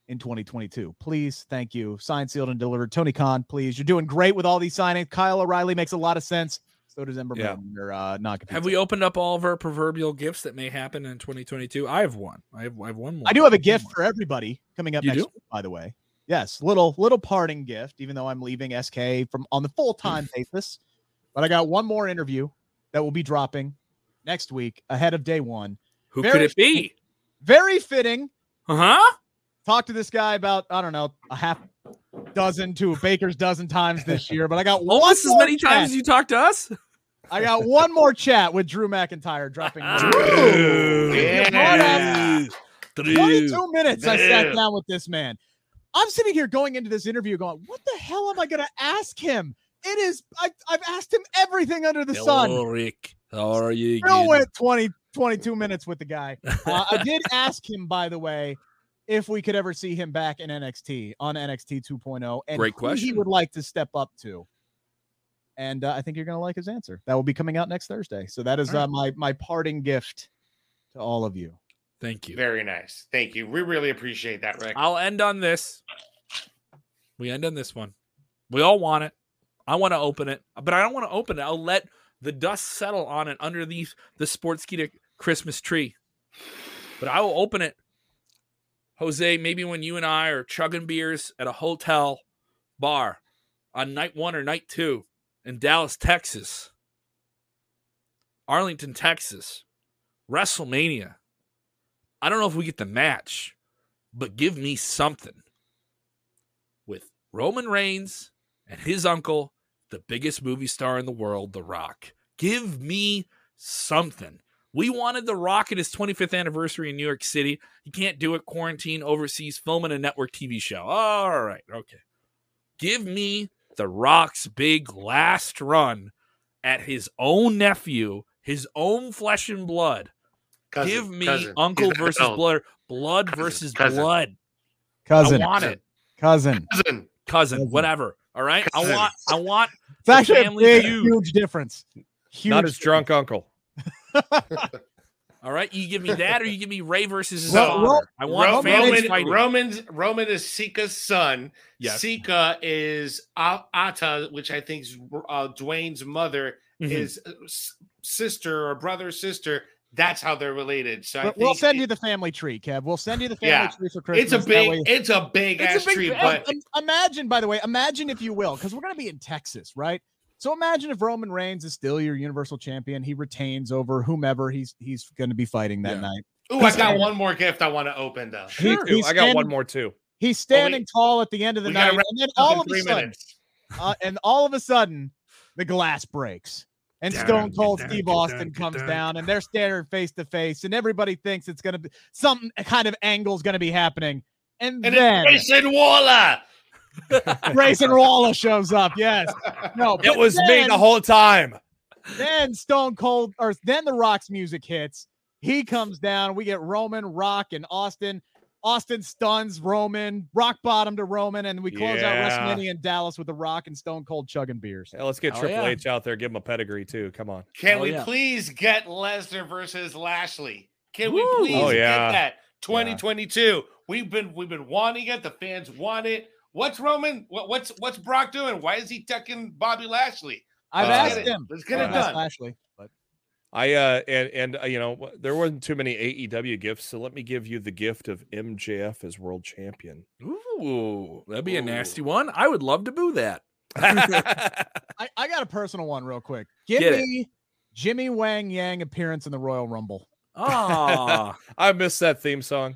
[0.09, 0.95] in 2022.
[0.99, 1.97] Please, thank you.
[2.01, 2.91] Signed, sealed, and delivered.
[2.93, 3.79] Tony Khan, please.
[3.79, 5.11] You're doing great with all these signings.
[5.11, 6.61] Kyle O'Reilly makes a lot of sense.
[6.87, 7.55] So does Ember Yeah.
[7.57, 7.77] Moon.
[7.79, 11.07] Or, uh, not Have we opened up all of our proverbial gifts that may happen
[11.07, 11.87] in 2022?
[11.87, 12.43] I have one.
[12.53, 13.25] I have, I have one more.
[13.29, 15.31] I do have a gift for everybody coming up You next do?
[15.35, 15.95] week, by the way.
[16.27, 20.29] Yes, little little parting gift, even though I'm leaving SK from on the full time
[20.35, 20.79] basis.
[21.35, 22.49] But I got one more interview
[22.93, 23.75] that will be dropping
[24.27, 25.79] next week ahead of day one.
[26.09, 26.95] Who very could it be?
[27.43, 28.29] Very fitting.
[28.67, 29.17] Uh huh.
[29.69, 31.59] Talked to this guy about, I don't know, a half
[32.33, 35.57] dozen to a baker's dozen times this year, but I got one Almost as many
[35.59, 35.71] chat.
[35.71, 36.73] times as you talked to us.
[37.31, 39.85] I got one more chat with Drew McIntyre dropping.
[39.99, 41.13] Drew.
[41.13, 42.47] Yeah.
[42.95, 43.15] Drew.
[43.15, 45.37] 22 minutes I sat down with this man.
[45.93, 48.71] I'm sitting here going into this interview going, what the hell am I going to
[48.81, 49.55] ask him?
[49.85, 52.51] It is, I, I've asked him everything under the sun.
[52.69, 53.17] Rick.
[53.31, 53.99] How are you?
[53.99, 56.39] Still went 20, 22 minutes with the guy.
[56.65, 58.57] Uh, I did ask him, by the way,
[59.09, 62.93] if we could ever see him back in NXT on NXT 2.0 and Great who
[62.93, 64.47] he would like to step up to.
[65.57, 67.01] And uh, I think you're going to like his answer.
[67.07, 68.27] That will be coming out next Thursday.
[68.27, 68.85] So that is All right.
[68.85, 70.29] uh, my my parting gift
[70.95, 71.59] to all of you.
[72.01, 72.37] Thank you.
[72.37, 73.09] Very nice.
[73.11, 73.49] Thank you.
[73.49, 74.75] We really appreciate that, Rick.
[74.77, 75.83] I'll end on this.
[77.19, 77.95] We end on this one.
[78.51, 79.13] We all want it.
[79.67, 81.43] I want to open it, but I don't want to open it.
[81.43, 81.89] I'll let
[82.23, 85.95] the dust settle on it underneath the sports Sportskeeda Christmas tree.
[87.01, 87.77] But I will open it,
[88.99, 89.37] Jose.
[89.39, 92.21] Maybe when you and I are chugging beers at a hotel
[92.79, 93.19] bar
[93.75, 95.07] on night one or night two
[95.45, 96.71] in Dallas, Texas,
[98.47, 99.65] Arlington, Texas,
[100.31, 101.17] WrestleMania.
[102.21, 103.55] I don't know if we get the match,
[104.13, 105.43] but give me something
[106.87, 108.33] with Roman Reigns
[108.67, 109.53] and his uncle,
[109.91, 112.13] the biggest movie star in the world, The Rock.
[112.37, 114.41] Give me something.
[114.73, 117.59] We wanted The Rock at his 25th anniversary in New York City.
[117.85, 120.83] He can't do it, quarantine, overseas, filming a network TV show.
[120.83, 121.97] All right, okay.
[122.79, 126.11] Give me The Rock's big last run
[126.63, 130.11] at his own nephew, his own flesh and blood.
[130.71, 131.55] Cousin, Give me cousin.
[131.57, 132.37] uncle versus old.
[132.37, 134.03] blood, blood Cousin, versus cousin.
[134.03, 134.37] blood.
[135.07, 135.81] Cousin, I want it,
[136.19, 136.67] cousin.
[136.71, 137.09] Cousin.
[137.27, 137.71] cousin, Cousin.
[137.71, 138.17] whatever.
[138.35, 139.71] All right, I want, I want.
[140.01, 141.87] It's actually a family big, huge difference.
[142.31, 142.85] Huge Not his difference.
[142.85, 143.47] drunk uncle.
[145.45, 147.81] All right, you give me that, or you give me Ray versus his So.
[147.81, 149.29] Ro- I want Ro- families Roman, fighting.
[149.29, 151.53] Roman's Roman is Sika's son.
[151.79, 152.01] Yes.
[152.01, 154.99] Sika is A- Ata, which I think is
[155.29, 156.91] uh, Dwayne's mother, Mhm.
[156.91, 157.31] is uh,
[158.03, 159.63] sister or brother sister.
[159.95, 161.05] That's how they're related.
[161.07, 162.83] So I But we'll send it- you the family tree, Kev.
[162.83, 163.69] We'll send you the family Yeah.
[163.69, 164.33] tree for Christmas.
[164.33, 166.47] It's a big, way- it's a big It's a big tree, but
[166.77, 169.73] imagine, by the way, imagine if you will, because we're going to be in Texas,
[169.77, 170.03] right?
[170.39, 174.75] So imagine if Roman Reigns is still your Universal Champion, he retains over whomever he's
[174.79, 176.01] he's going to be fighting that Yeah.
[176.03, 176.23] night.
[176.51, 178.47] Oh, I got one more gift I want to open though.
[178.59, 178.83] He- Too.
[178.87, 179.93] he's I got one standing- more too.
[180.21, 180.89] He's standing wait.
[180.93, 183.13] tall at the end of the night, and then all of a sudden,
[183.79, 185.13] uh, and all of a sudden,
[185.57, 186.67] the glass breaks.
[187.03, 188.89] And Dun, Stone Cold dun, Steve dun, Austin dun, comes dun.
[188.89, 192.51] down, and they're staring face to face, and everybody thinks it's going to be some
[192.65, 194.25] kind of angle is going to be happening.
[194.59, 196.41] And, And then it's Grayson Waller.
[197.53, 198.93] Grayson Waller shows up.
[198.97, 199.33] Yes,
[199.77, 201.55] no, It but was me the whole time.
[202.17, 205.07] then Stone Cold or then the Rock's music hits.
[205.41, 206.35] He comes down.
[206.35, 208.23] We get Roman, Rock, and Austin.
[208.65, 212.25] Austin stuns Roman, rock bottom to Roman, and we close Yeah.
[212.25, 214.91] out WrestleMania in Dallas with the Rock and Stone Cold chugging beers.
[214.93, 215.67] Yeah, let's get Oh, Triple yeah.
[215.69, 217.13] H out there, give him a pedigree too.
[217.13, 217.45] Come on.
[217.57, 218.03] Can Oh, we yeah.
[218.03, 220.71] please get Lesnar versus Lashley?
[220.93, 221.77] Can we please Oh, get
[222.11, 222.35] that?
[222.63, 223.63] 2022.
[223.87, 225.23] We've been we've been wanting it.
[225.23, 226.29] The fans want it.
[226.59, 227.25] What's Roman?
[227.29, 228.61] What, what's what's Brock doing?
[228.61, 230.45] Why is he tucking Bobby Lashley?
[230.73, 231.47] I've Let's asked him.
[231.49, 232.17] Let's get it I've asked done.
[232.17, 232.91] Lashley, but
[233.53, 237.15] I uh and and uh, you know there wasn't too many AEW gifts, so let
[237.15, 240.05] me give you the gift of MJF as world champion.
[240.21, 242.29] Ooh, that'd be a nasty one.
[242.35, 243.43] I would love to boo that.
[243.77, 246.49] I, I got a personal one real quick.
[246.67, 247.03] Give Get it.
[247.03, 247.29] me
[247.73, 250.09] Jimmy Wang Yang appearance in the Royal Rumble.
[250.35, 252.73] Ah, I missed that theme song.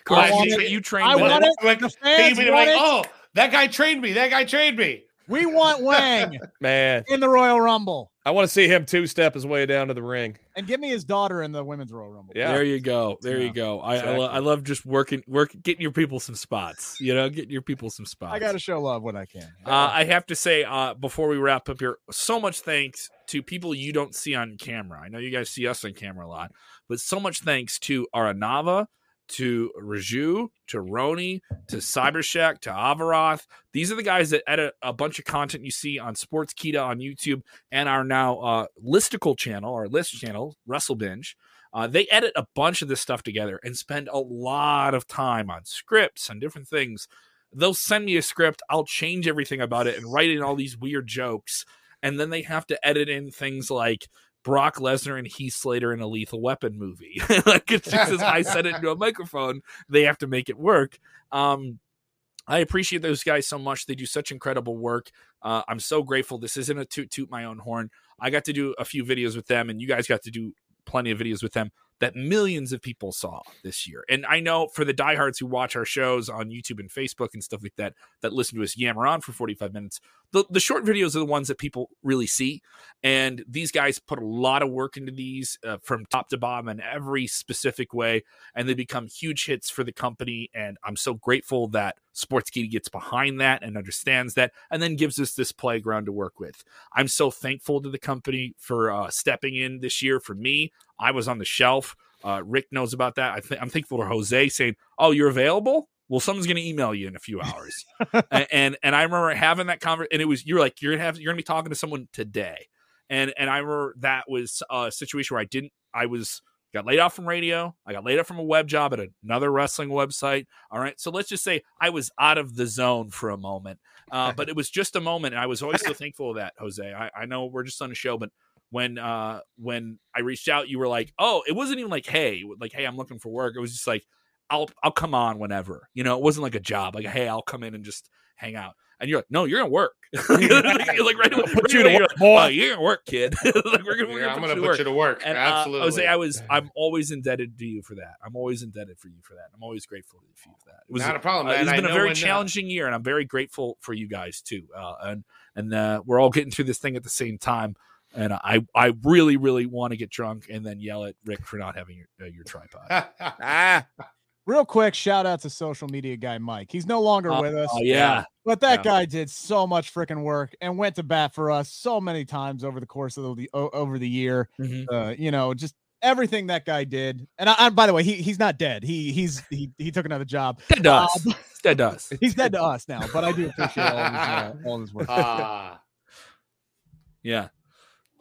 [0.00, 0.70] of course, want you, it.
[0.70, 1.52] you trained I with want it.
[1.62, 1.64] it.
[1.64, 2.76] Like, The fans want like, it.
[2.78, 3.04] oh,
[3.34, 4.12] that guy trained me.
[4.14, 5.04] That guy trained me.
[5.28, 8.10] We want Wang Man, in the Royal Rumble.
[8.24, 10.36] I want to see him two step his way down to the ring.
[10.56, 12.34] And give me his daughter in the Women's Royal Rumble.
[12.36, 12.52] Yeah.
[12.52, 13.18] There you go.
[13.20, 13.80] There Yeah, you go.
[13.80, 17.00] I I, lo- I love just working, work, getting your people some spots.
[17.00, 18.32] You know, getting your people some spots.
[18.34, 19.42] I got to show love when I can.
[19.64, 23.42] Uh, I have to say, uh, before we wrap up here, so much thanks to
[23.42, 25.00] people you don't see on camera.
[25.00, 26.52] I know you guys see us on camera a lot,
[26.88, 28.86] but so much thanks to Aranava,
[29.32, 33.46] to Raju, to Roni, to Cybershack, to Avaroth.
[33.72, 36.98] These are the guys that edit a bunch of content you see on Sportskeeda on
[36.98, 41.36] YouTube and our now uh, listicle channel, our list channel, Wrestle Binge.
[41.74, 45.50] Uh, they edit a bunch of this stuff together and spend a lot of time
[45.50, 47.08] on scripts and different things
[47.54, 50.76] they'll send me a script i'll change everything about it and write in all these
[50.76, 51.64] weird jokes
[52.02, 54.08] and then they have to edit in things like
[54.44, 57.20] Brock Lesnar and Heath Slater in a Lethal Weapon movie.
[57.46, 60.58] like it's just as I said it into a microphone, they have to make it
[60.58, 60.98] work.
[61.30, 61.78] Um,
[62.46, 63.86] I appreciate those guys so much.
[63.86, 65.10] They do such incredible work.
[65.42, 66.38] Uh, I'm so grateful.
[66.38, 67.90] This isn't a toot toot my own horn.
[68.18, 70.52] I got to do a few videos with them, and you guys got to do
[70.84, 71.70] plenty of videos with them
[72.02, 74.02] that millions of people saw this year.
[74.10, 77.44] And I know for the diehards who watch our shows on YouTube and Facebook and
[77.44, 80.00] stuff like that, that listen to us yammer on for 45 minutes,
[80.32, 82.60] the, the short videos are the ones that people really see.
[83.04, 86.68] And these guys put a lot of work into these uh, from top to bottom
[86.68, 88.24] in every specific way.
[88.52, 90.50] And they become huge hits for the company.
[90.52, 95.18] And I'm so grateful that Sportskeeda gets behind that and understands that and then gives
[95.18, 96.62] us this playground to work with.
[96.94, 100.72] I'm so thankful to the company for uh, stepping in this year for me.
[100.98, 101.96] I was on the shelf.
[102.24, 103.34] Uh, Rick knows about that.
[103.34, 106.94] I th- I'm thankful to Jose saying, "Oh, you're available." Well, someone's going to email
[106.94, 107.86] you in a few hours,
[108.30, 111.02] and, and, and I remember having that conversation, and it was you're like you're gonna
[111.02, 112.68] have you're gonna be talking to someone today,
[113.10, 116.42] and and I remember that was a situation where I didn't I was
[116.72, 119.50] got laid off from radio, I got laid off from a web job at another
[119.50, 120.46] wrestling website.
[120.70, 123.78] All right, so let's just say I was out of the zone for a moment,
[124.10, 126.54] uh, but it was just a moment, and I was always so thankful of that,
[126.58, 126.92] Jose.
[126.92, 128.30] I, I know we're just on a show, but
[128.70, 132.42] when uh when I reached out, you were like, "Oh, it wasn't even like, hey,
[132.58, 134.04] like, hey, I'm looking for work." It was just like,
[134.48, 137.42] "I'll I'll come on whenever." You know, it wasn't like a job, like, "Hey, I'll
[137.42, 139.92] come in and just hang out." And you're like, "No, you're gonna work."
[140.30, 142.42] you're like, right, away, Put right you to you're work, like, boy.
[142.42, 144.54] "Oh, you're gonna work, kid." like, we're gonna, we're Yeah, gonna I'm put gonna you
[144.54, 144.78] to put work.
[144.78, 145.22] you to work.
[145.26, 145.80] And uh, Absolutely.
[145.86, 148.14] Jose, I was I'm always indebted to you for that.
[148.24, 149.48] I'm always indebted for you for that.
[149.54, 150.84] I'm always grateful to you for that.
[150.88, 153.02] It was not a problem, uh, it's been a very uh, challenging year, and I'm
[153.02, 154.68] very grateful for you guys too.
[154.76, 155.24] Uh, and
[155.56, 157.74] and uh, we're all getting through this thing at the same time.
[158.14, 161.56] And I I really really want to get drunk and then yell at Rick for
[161.56, 162.82] not having your uh, your tripod.
[163.18, 163.86] Ah,
[164.44, 166.70] Real quick, shout out to social media guy Mike.
[166.72, 167.70] He's no longer with us.
[167.72, 168.82] Oh yeah, But that Yeah.
[168.92, 172.64] guy did so much freaking work and went to bat for us so many times
[172.64, 174.48] over the course of the over the year.
[174.58, 174.86] Mhm.
[174.90, 177.28] Uh, you know, just everything that guy did.
[177.38, 178.82] And I, I, by the way, he he's not dead.
[178.82, 180.60] He he's he he took another job.
[180.68, 181.24] dead to us.
[181.26, 182.12] Um, dead to us.
[182.20, 184.92] He's dead to us now, but I do appreciate all of his, uh, all his
[184.92, 185.06] work.
[185.08, 185.80] Ah,
[187.22, 187.48] Yeah,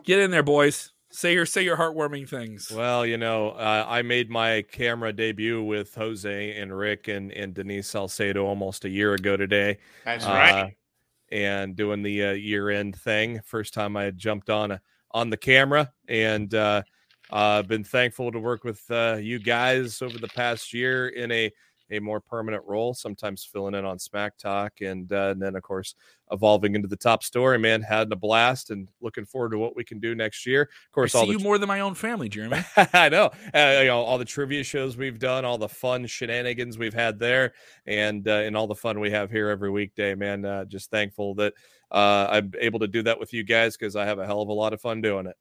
[0.03, 0.90] get in there, boys.
[1.11, 2.71] Say your say your heartwarming things.
[2.71, 7.53] well, you know, uh, I made my camera debut with Jose and Rick and, and
[7.53, 9.77] Denise Salcedo almost a year ago today.
[10.05, 10.75] that's uh, right.
[11.31, 13.41] and doing the uh, year end thing.
[13.45, 14.81] First time I had jumped on a,
[15.11, 16.83] on the camera, and uh,
[17.29, 21.51] uh, been thankful to work with uh, you guys over the past year in a
[21.91, 22.93] a more permanent role.
[22.93, 25.93] Sometimes filling in on Smack Talk, and, uh, and then of course
[26.31, 27.59] evolving into the top story.
[27.59, 30.63] Man, had a blast, and looking forward to what we can do next year.
[30.63, 32.63] Of I course, see all the you more than my own family, Jeremy.
[32.93, 36.77] I know, uh, you know, all the trivia shows we've done, all the fun shenanigans
[36.77, 37.53] we've had there,
[37.85, 40.15] and uh, and all the fun we have here every weekday.
[40.15, 41.53] Man, uh, just thankful that
[41.91, 44.47] uh, I'm able to do that with you guys because I have a hell of
[44.49, 45.35] a lot of fun doing it.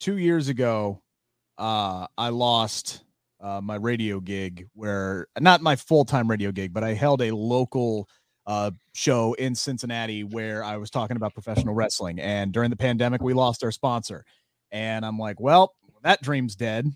[0.00, 1.02] two years ago,
[1.56, 3.04] uh, I lost
[3.44, 7.30] uh, my radio gig where not my full time radio gig, but I held a
[7.30, 8.08] local
[8.46, 12.18] uh, show in Cincinnati where I was talking about professional wrestling.
[12.18, 14.24] And during the pandemic, we lost our sponsor.
[14.72, 16.90] And I'm like, well, that dream's dead.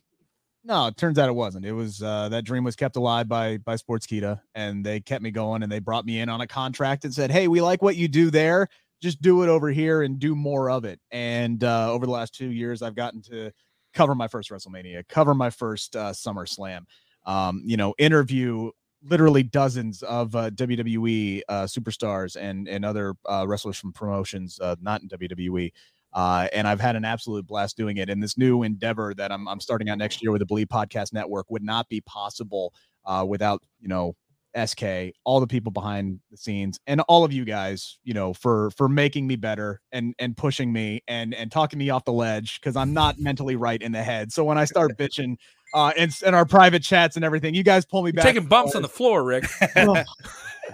[0.65, 1.65] No, it turns out it wasn't.
[1.67, 5.23] It was uh, that dream was kept alive by by Sports Sportskeeda, and they kept
[5.23, 7.81] me going, and they brought me in on a contract and said, "Hey, we like
[7.81, 8.69] what you do there.
[9.01, 12.35] Just do it over here and do more of it." And uh, over the last
[12.35, 13.53] two years, I've gotten to
[13.99, 16.83] cover my first WrestleMania, cover my first uh, SummerSlam,
[17.27, 18.71] um, you know, interview
[19.03, 24.77] literally dozens of uh, WWE uh, superstars and and other uh, wrestlers from promotions uh,
[24.81, 25.73] not in WWE.
[26.13, 28.09] Uh, and I've had an absolute blast doing it.
[28.09, 31.13] And this new endeavor that I'm, I'm starting out next year with the Believe Podcast
[31.13, 32.73] Network would not be possible
[33.05, 34.17] uh, without, you know,
[34.57, 38.71] SK, all the people behind the scenes, and all of you guys, you know, for
[38.73, 42.61] for making me better and and pushing me and and talking me off the ledge
[42.61, 44.33] because I'm not mentally right in the head.
[44.33, 45.37] So when I start bitching
[45.75, 48.25] uh and in our private chats and everything, you guys pull me You're back.
[48.25, 49.45] taking bumps on the floor, Rick.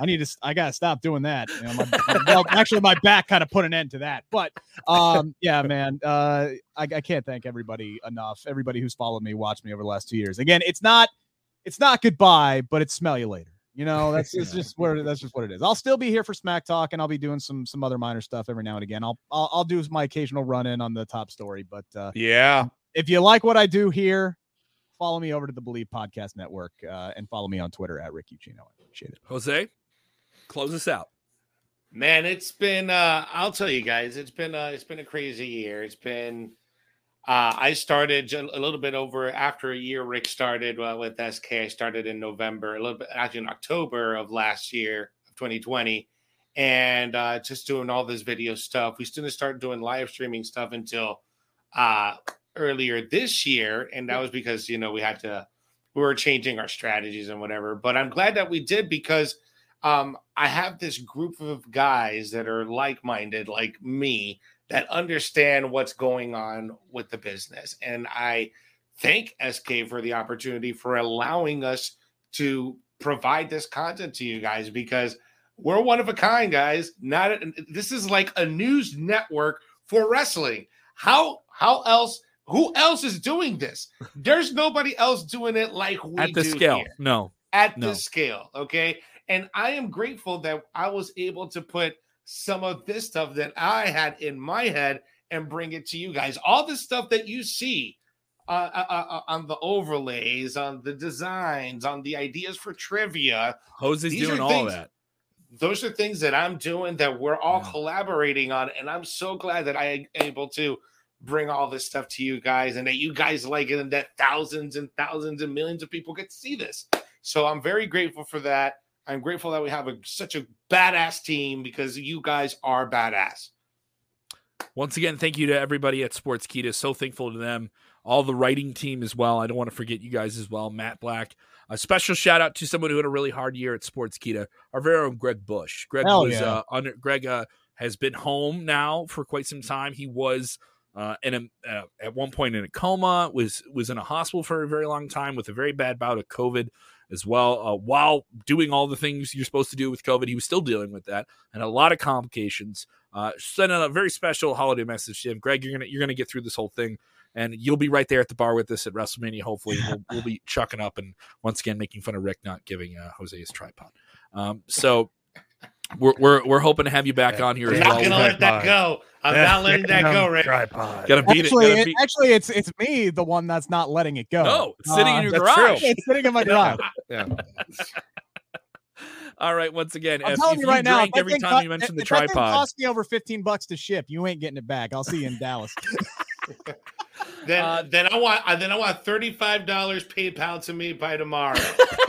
[0.01, 0.37] I need to.
[0.43, 1.49] I gotta stop doing that.
[1.49, 4.25] You know, my, my- well, actually, my back kind of put an end to that.
[4.31, 4.53] But
[4.89, 8.43] um, yeah, man, uh, I, I can't thank everybody enough.
[8.47, 10.39] Everybody who's followed me, watched me over the last two years.
[10.39, 11.09] Again, it's not,
[11.65, 13.53] it's not goodbye, but it's smell you later.
[13.75, 15.63] You know, that's it's just where that's just what it is.
[15.63, 18.21] I'll still be here for Smack Talk, and I'll be doing some some other minor
[18.21, 19.03] stuff every now and again.
[19.03, 22.69] I'll I'll, I'll do my occasional run in on the top story, but uh, Yeah,
[22.95, 24.39] if you like what I do here,
[24.99, 28.13] follow me over to the Believe Podcast Network uh, and follow me on Twitter at
[28.13, 28.61] Rick Ucchino.
[28.61, 29.19] I appreciate it.
[29.25, 29.69] Jose,
[30.49, 31.09] close us out.
[31.91, 35.47] Man, it's been uh I'll tell you guys, it's been uh it's been a crazy
[35.47, 35.83] year.
[35.83, 36.53] It's been
[37.27, 41.53] uh I started a little bit over after a year Rick started uh, with SK.
[41.53, 46.09] I started in November, a little bit actually in October of last year of 2020.
[46.57, 48.97] and uh, just doing all this video stuff.
[48.99, 51.21] We didn't start doing live streaming stuff until
[51.75, 52.17] uh,
[52.57, 55.47] earlier this year, and that was because you know we had to
[55.95, 57.75] we were changing our strategies and whatever.
[57.75, 59.37] But I'm glad that we did because
[59.83, 64.41] um, I have this group of guys that are like minded, like me,
[64.71, 67.77] that understand what's going on with the business.
[67.83, 68.51] And I
[68.99, 71.97] thank SK for the opportunity for allowing us
[72.33, 75.17] to provide this content to you guys because
[75.57, 76.93] we're one of a kind, guys.
[77.01, 77.41] Not
[77.73, 80.67] this is like a news network for wrestling.
[80.95, 82.21] How how else?
[82.47, 83.89] Who else is doing this?
[84.17, 87.33] There's nobody else doing it like we At the scale, here no.
[87.53, 87.89] at No.
[87.89, 88.51] this scale.
[88.55, 88.99] Okay.
[89.29, 91.95] And I am grateful that I was able to put
[92.25, 95.01] some of this stuff that I had in my head
[95.31, 96.39] and bring it to you guys.
[96.45, 97.99] All the stuff that you see
[98.49, 104.15] uh, uh, uh, on the overlays, on the designs, on the ideas for trivia, Jose's
[104.15, 104.91] doing are all that.
[105.51, 107.71] those are things that I'm doing that we're all Yeah.
[107.71, 108.71] collaborating on.
[108.79, 110.77] And I'm so glad that I am able to
[111.23, 114.09] bring all this stuff to you guys and that you guys like it and that
[114.19, 116.87] thousands and thousands and millions of people get to see this.
[117.23, 118.75] So I'm very grateful for that.
[119.07, 123.51] I'm grateful that we have a, such a badass team because you guys are badass.
[124.75, 126.75] Once again, thank you to everybody at Sportskeeda.
[126.75, 127.71] So thankful to them.
[128.05, 129.41] All the writing team as well.
[129.41, 130.71] I don't want to forget you guys as well.
[130.71, 131.35] Matt Black.
[131.71, 134.47] A special shout out to someone who had a really hard year at Sportskeeda.
[134.73, 135.87] Our very own Greg Bush.
[135.87, 136.45] Greg Hell was yeah.
[136.45, 136.93] uh, under.
[136.95, 137.47] Greg uh,
[137.77, 139.95] has been home now for quite some time.
[139.95, 140.59] He was
[140.95, 143.31] uh, in a uh, at one point in a coma.
[143.33, 146.19] Was was in a hospital for a very long time with a very bad bout
[146.19, 146.69] of COVID
[147.11, 147.67] as well.
[147.67, 150.61] Uh, while doing all the things you're supposed to do with COVID, he was still
[150.61, 152.87] dealing with that and a lot of complications.
[153.13, 155.63] Uh, sending a very special holiday message to him, Greg.
[155.63, 156.99] You're gonna you're gonna get through this whole thing,
[157.35, 159.43] and you'll be right there at the bar with us at WrestleMania.
[159.43, 162.97] Hopefully, we'll, we'll be chucking up and once again making fun of Rick not giving
[162.99, 163.91] uh, Jose his tripod.
[164.33, 165.11] Um, so
[165.99, 168.03] we're, we're we're hoping to have you back on here I'm as not well.
[168.03, 169.03] gonna let that go.
[169.23, 170.45] I'm not letting that go, Rick.
[170.45, 171.07] Tripod.
[171.07, 171.69] Gotta beat Actually, it.
[171.71, 174.43] Gotta it, beat- actually, it's it's me, the one that's not letting it go.
[174.43, 175.81] no, it's sitting Uh, in your garage.
[175.81, 175.89] true.
[175.91, 176.79] It's sitting in my garage.
[177.09, 177.27] Yeah.
[179.39, 181.39] All right, once again, I'm if, telling if you right now, drink if that every
[181.41, 183.77] time co- you mention if the that thing tripod, cost me over 15 bucks to
[183.77, 184.95] ship, you ain't getting it back.
[184.95, 185.75] I'll see you in Dallas.
[187.47, 191.61] Then, Uh, then I want, then I want thirty-five dollars PayPal to me by tomorrow.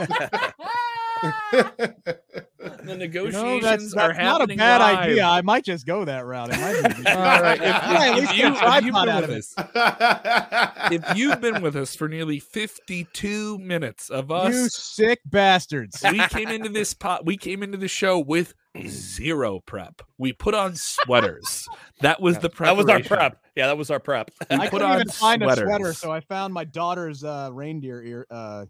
[1.22, 2.16] the
[2.86, 4.98] You negotiations know, that's, are that's not a bad live.
[4.98, 5.24] idea.
[5.24, 6.50] I might just go that route.
[6.52, 9.28] It might be- All right, if, Yeah, at if least you, if you've been out
[9.28, 14.74] with of us, if you've been with us for nearly 52 minutes of you us,
[14.74, 16.04] sick bastards.
[16.10, 18.54] we came into this pot, we came into the show with
[18.86, 20.02] zero prep.
[20.18, 21.66] We put on sweaters.
[22.02, 22.68] That was the prep.
[22.68, 23.42] That was our prep.
[23.56, 24.30] Yeah, that was our prep.
[24.50, 27.48] We I put couldn't on even find a sweater, so I found my daughter's uh,
[27.52, 28.26] reindeer ear.
[28.30, 28.66] Uh,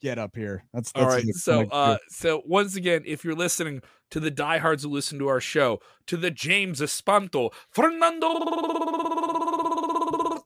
[0.00, 0.64] get up here.
[0.72, 1.24] That's, All that's right.
[1.26, 3.80] the- So, uh, so once again, if you're listening
[4.10, 8.34] to the diehards who listen to our show, to the James Espanto, Fernando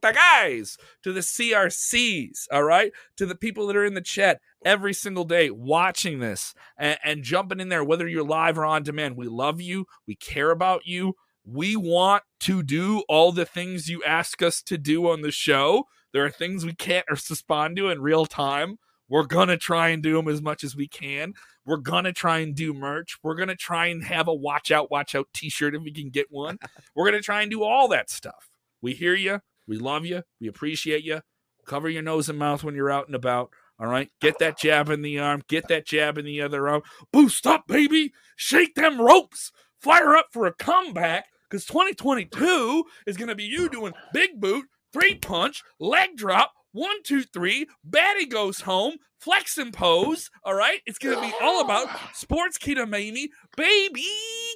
[0.01, 4.39] the guys, to the CRCs, all right, to the people that are in the chat
[4.65, 8.83] every single day watching this and, and jumping in there, whether you're live or on
[8.83, 9.85] demand, we love you.
[10.07, 11.15] We care about you.
[11.45, 15.85] We want to do all the things you ask us to do on the show.
[16.13, 18.77] There are things we can't respond to in real time.
[19.09, 21.33] We're gonna try and do them as much as we can.
[21.65, 23.17] We're gonna try and do merch.
[23.23, 26.27] We're gonna try and have a watch out, watch out T-shirt if we can get
[26.29, 26.57] one.
[26.95, 28.49] We're gonna try and do all that stuff.
[28.81, 29.41] We hear you.
[29.67, 30.23] We love you.
[30.39, 31.21] We appreciate you.
[31.65, 33.51] Cover your nose and mouth when you're out and about.
[33.79, 34.09] All right.
[34.19, 35.43] Get that jab in the arm.
[35.47, 36.81] Get that jab in the other arm.
[37.13, 38.11] Boost up, baby.
[38.35, 39.51] Shake them ropes.
[39.79, 44.65] Fire up for a comeback because 2022 is going to be you doing big boot,
[44.91, 47.67] three punch, leg drop, one, two, three.
[47.83, 50.29] Batty goes home, flex and pose.
[50.43, 50.79] All right.
[50.85, 54.05] It's going to be all about Sportskeeda Mamie, baby.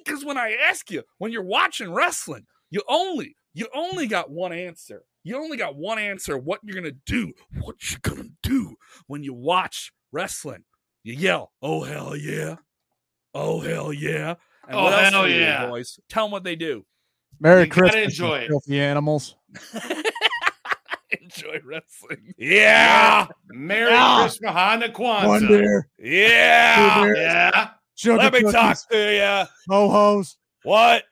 [0.06, 4.52] Because when I ask you, when you're watching wrestling, you only, you only got one
[4.54, 5.04] answer.
[5.24, 6.38] You only got one answer.
[6.38, 7.32] What you're gonna do?
[7.62, 8.76] What you gonna do
[9.08, 10.66] when you watch wrestling?
[11.06, 12.56] You yell, "Oh hell yeah!
[13.34, 14.36] Oh hell yeah!"
[14.68, 15.66] And Oh, hell do you do, yeah.
[15.68, 15.98] boys?
[16.10, 16.86] Tell them what they do.
[17.40, 18.48] Merry You Christmas, enjoy you it.
[18.50, 19.36] filthy animals.
[21.22, 22.34] Enjoy wrestling.
[22.38, 23.28] Yeah.
[23.50, 24.22] Merry Ah.
[24.22, 25.28] Christmas, Hana Kwanzaa.
[25.28, 26.96] One beer, Yeah.
[26.98, 27.18] Two beers.
[27.20, 27.70] Yeah.
[27.96, 29.46] sugar Let me talk to you.
[29.74, 30.38] ho hos.
[30.64, 31.04] What?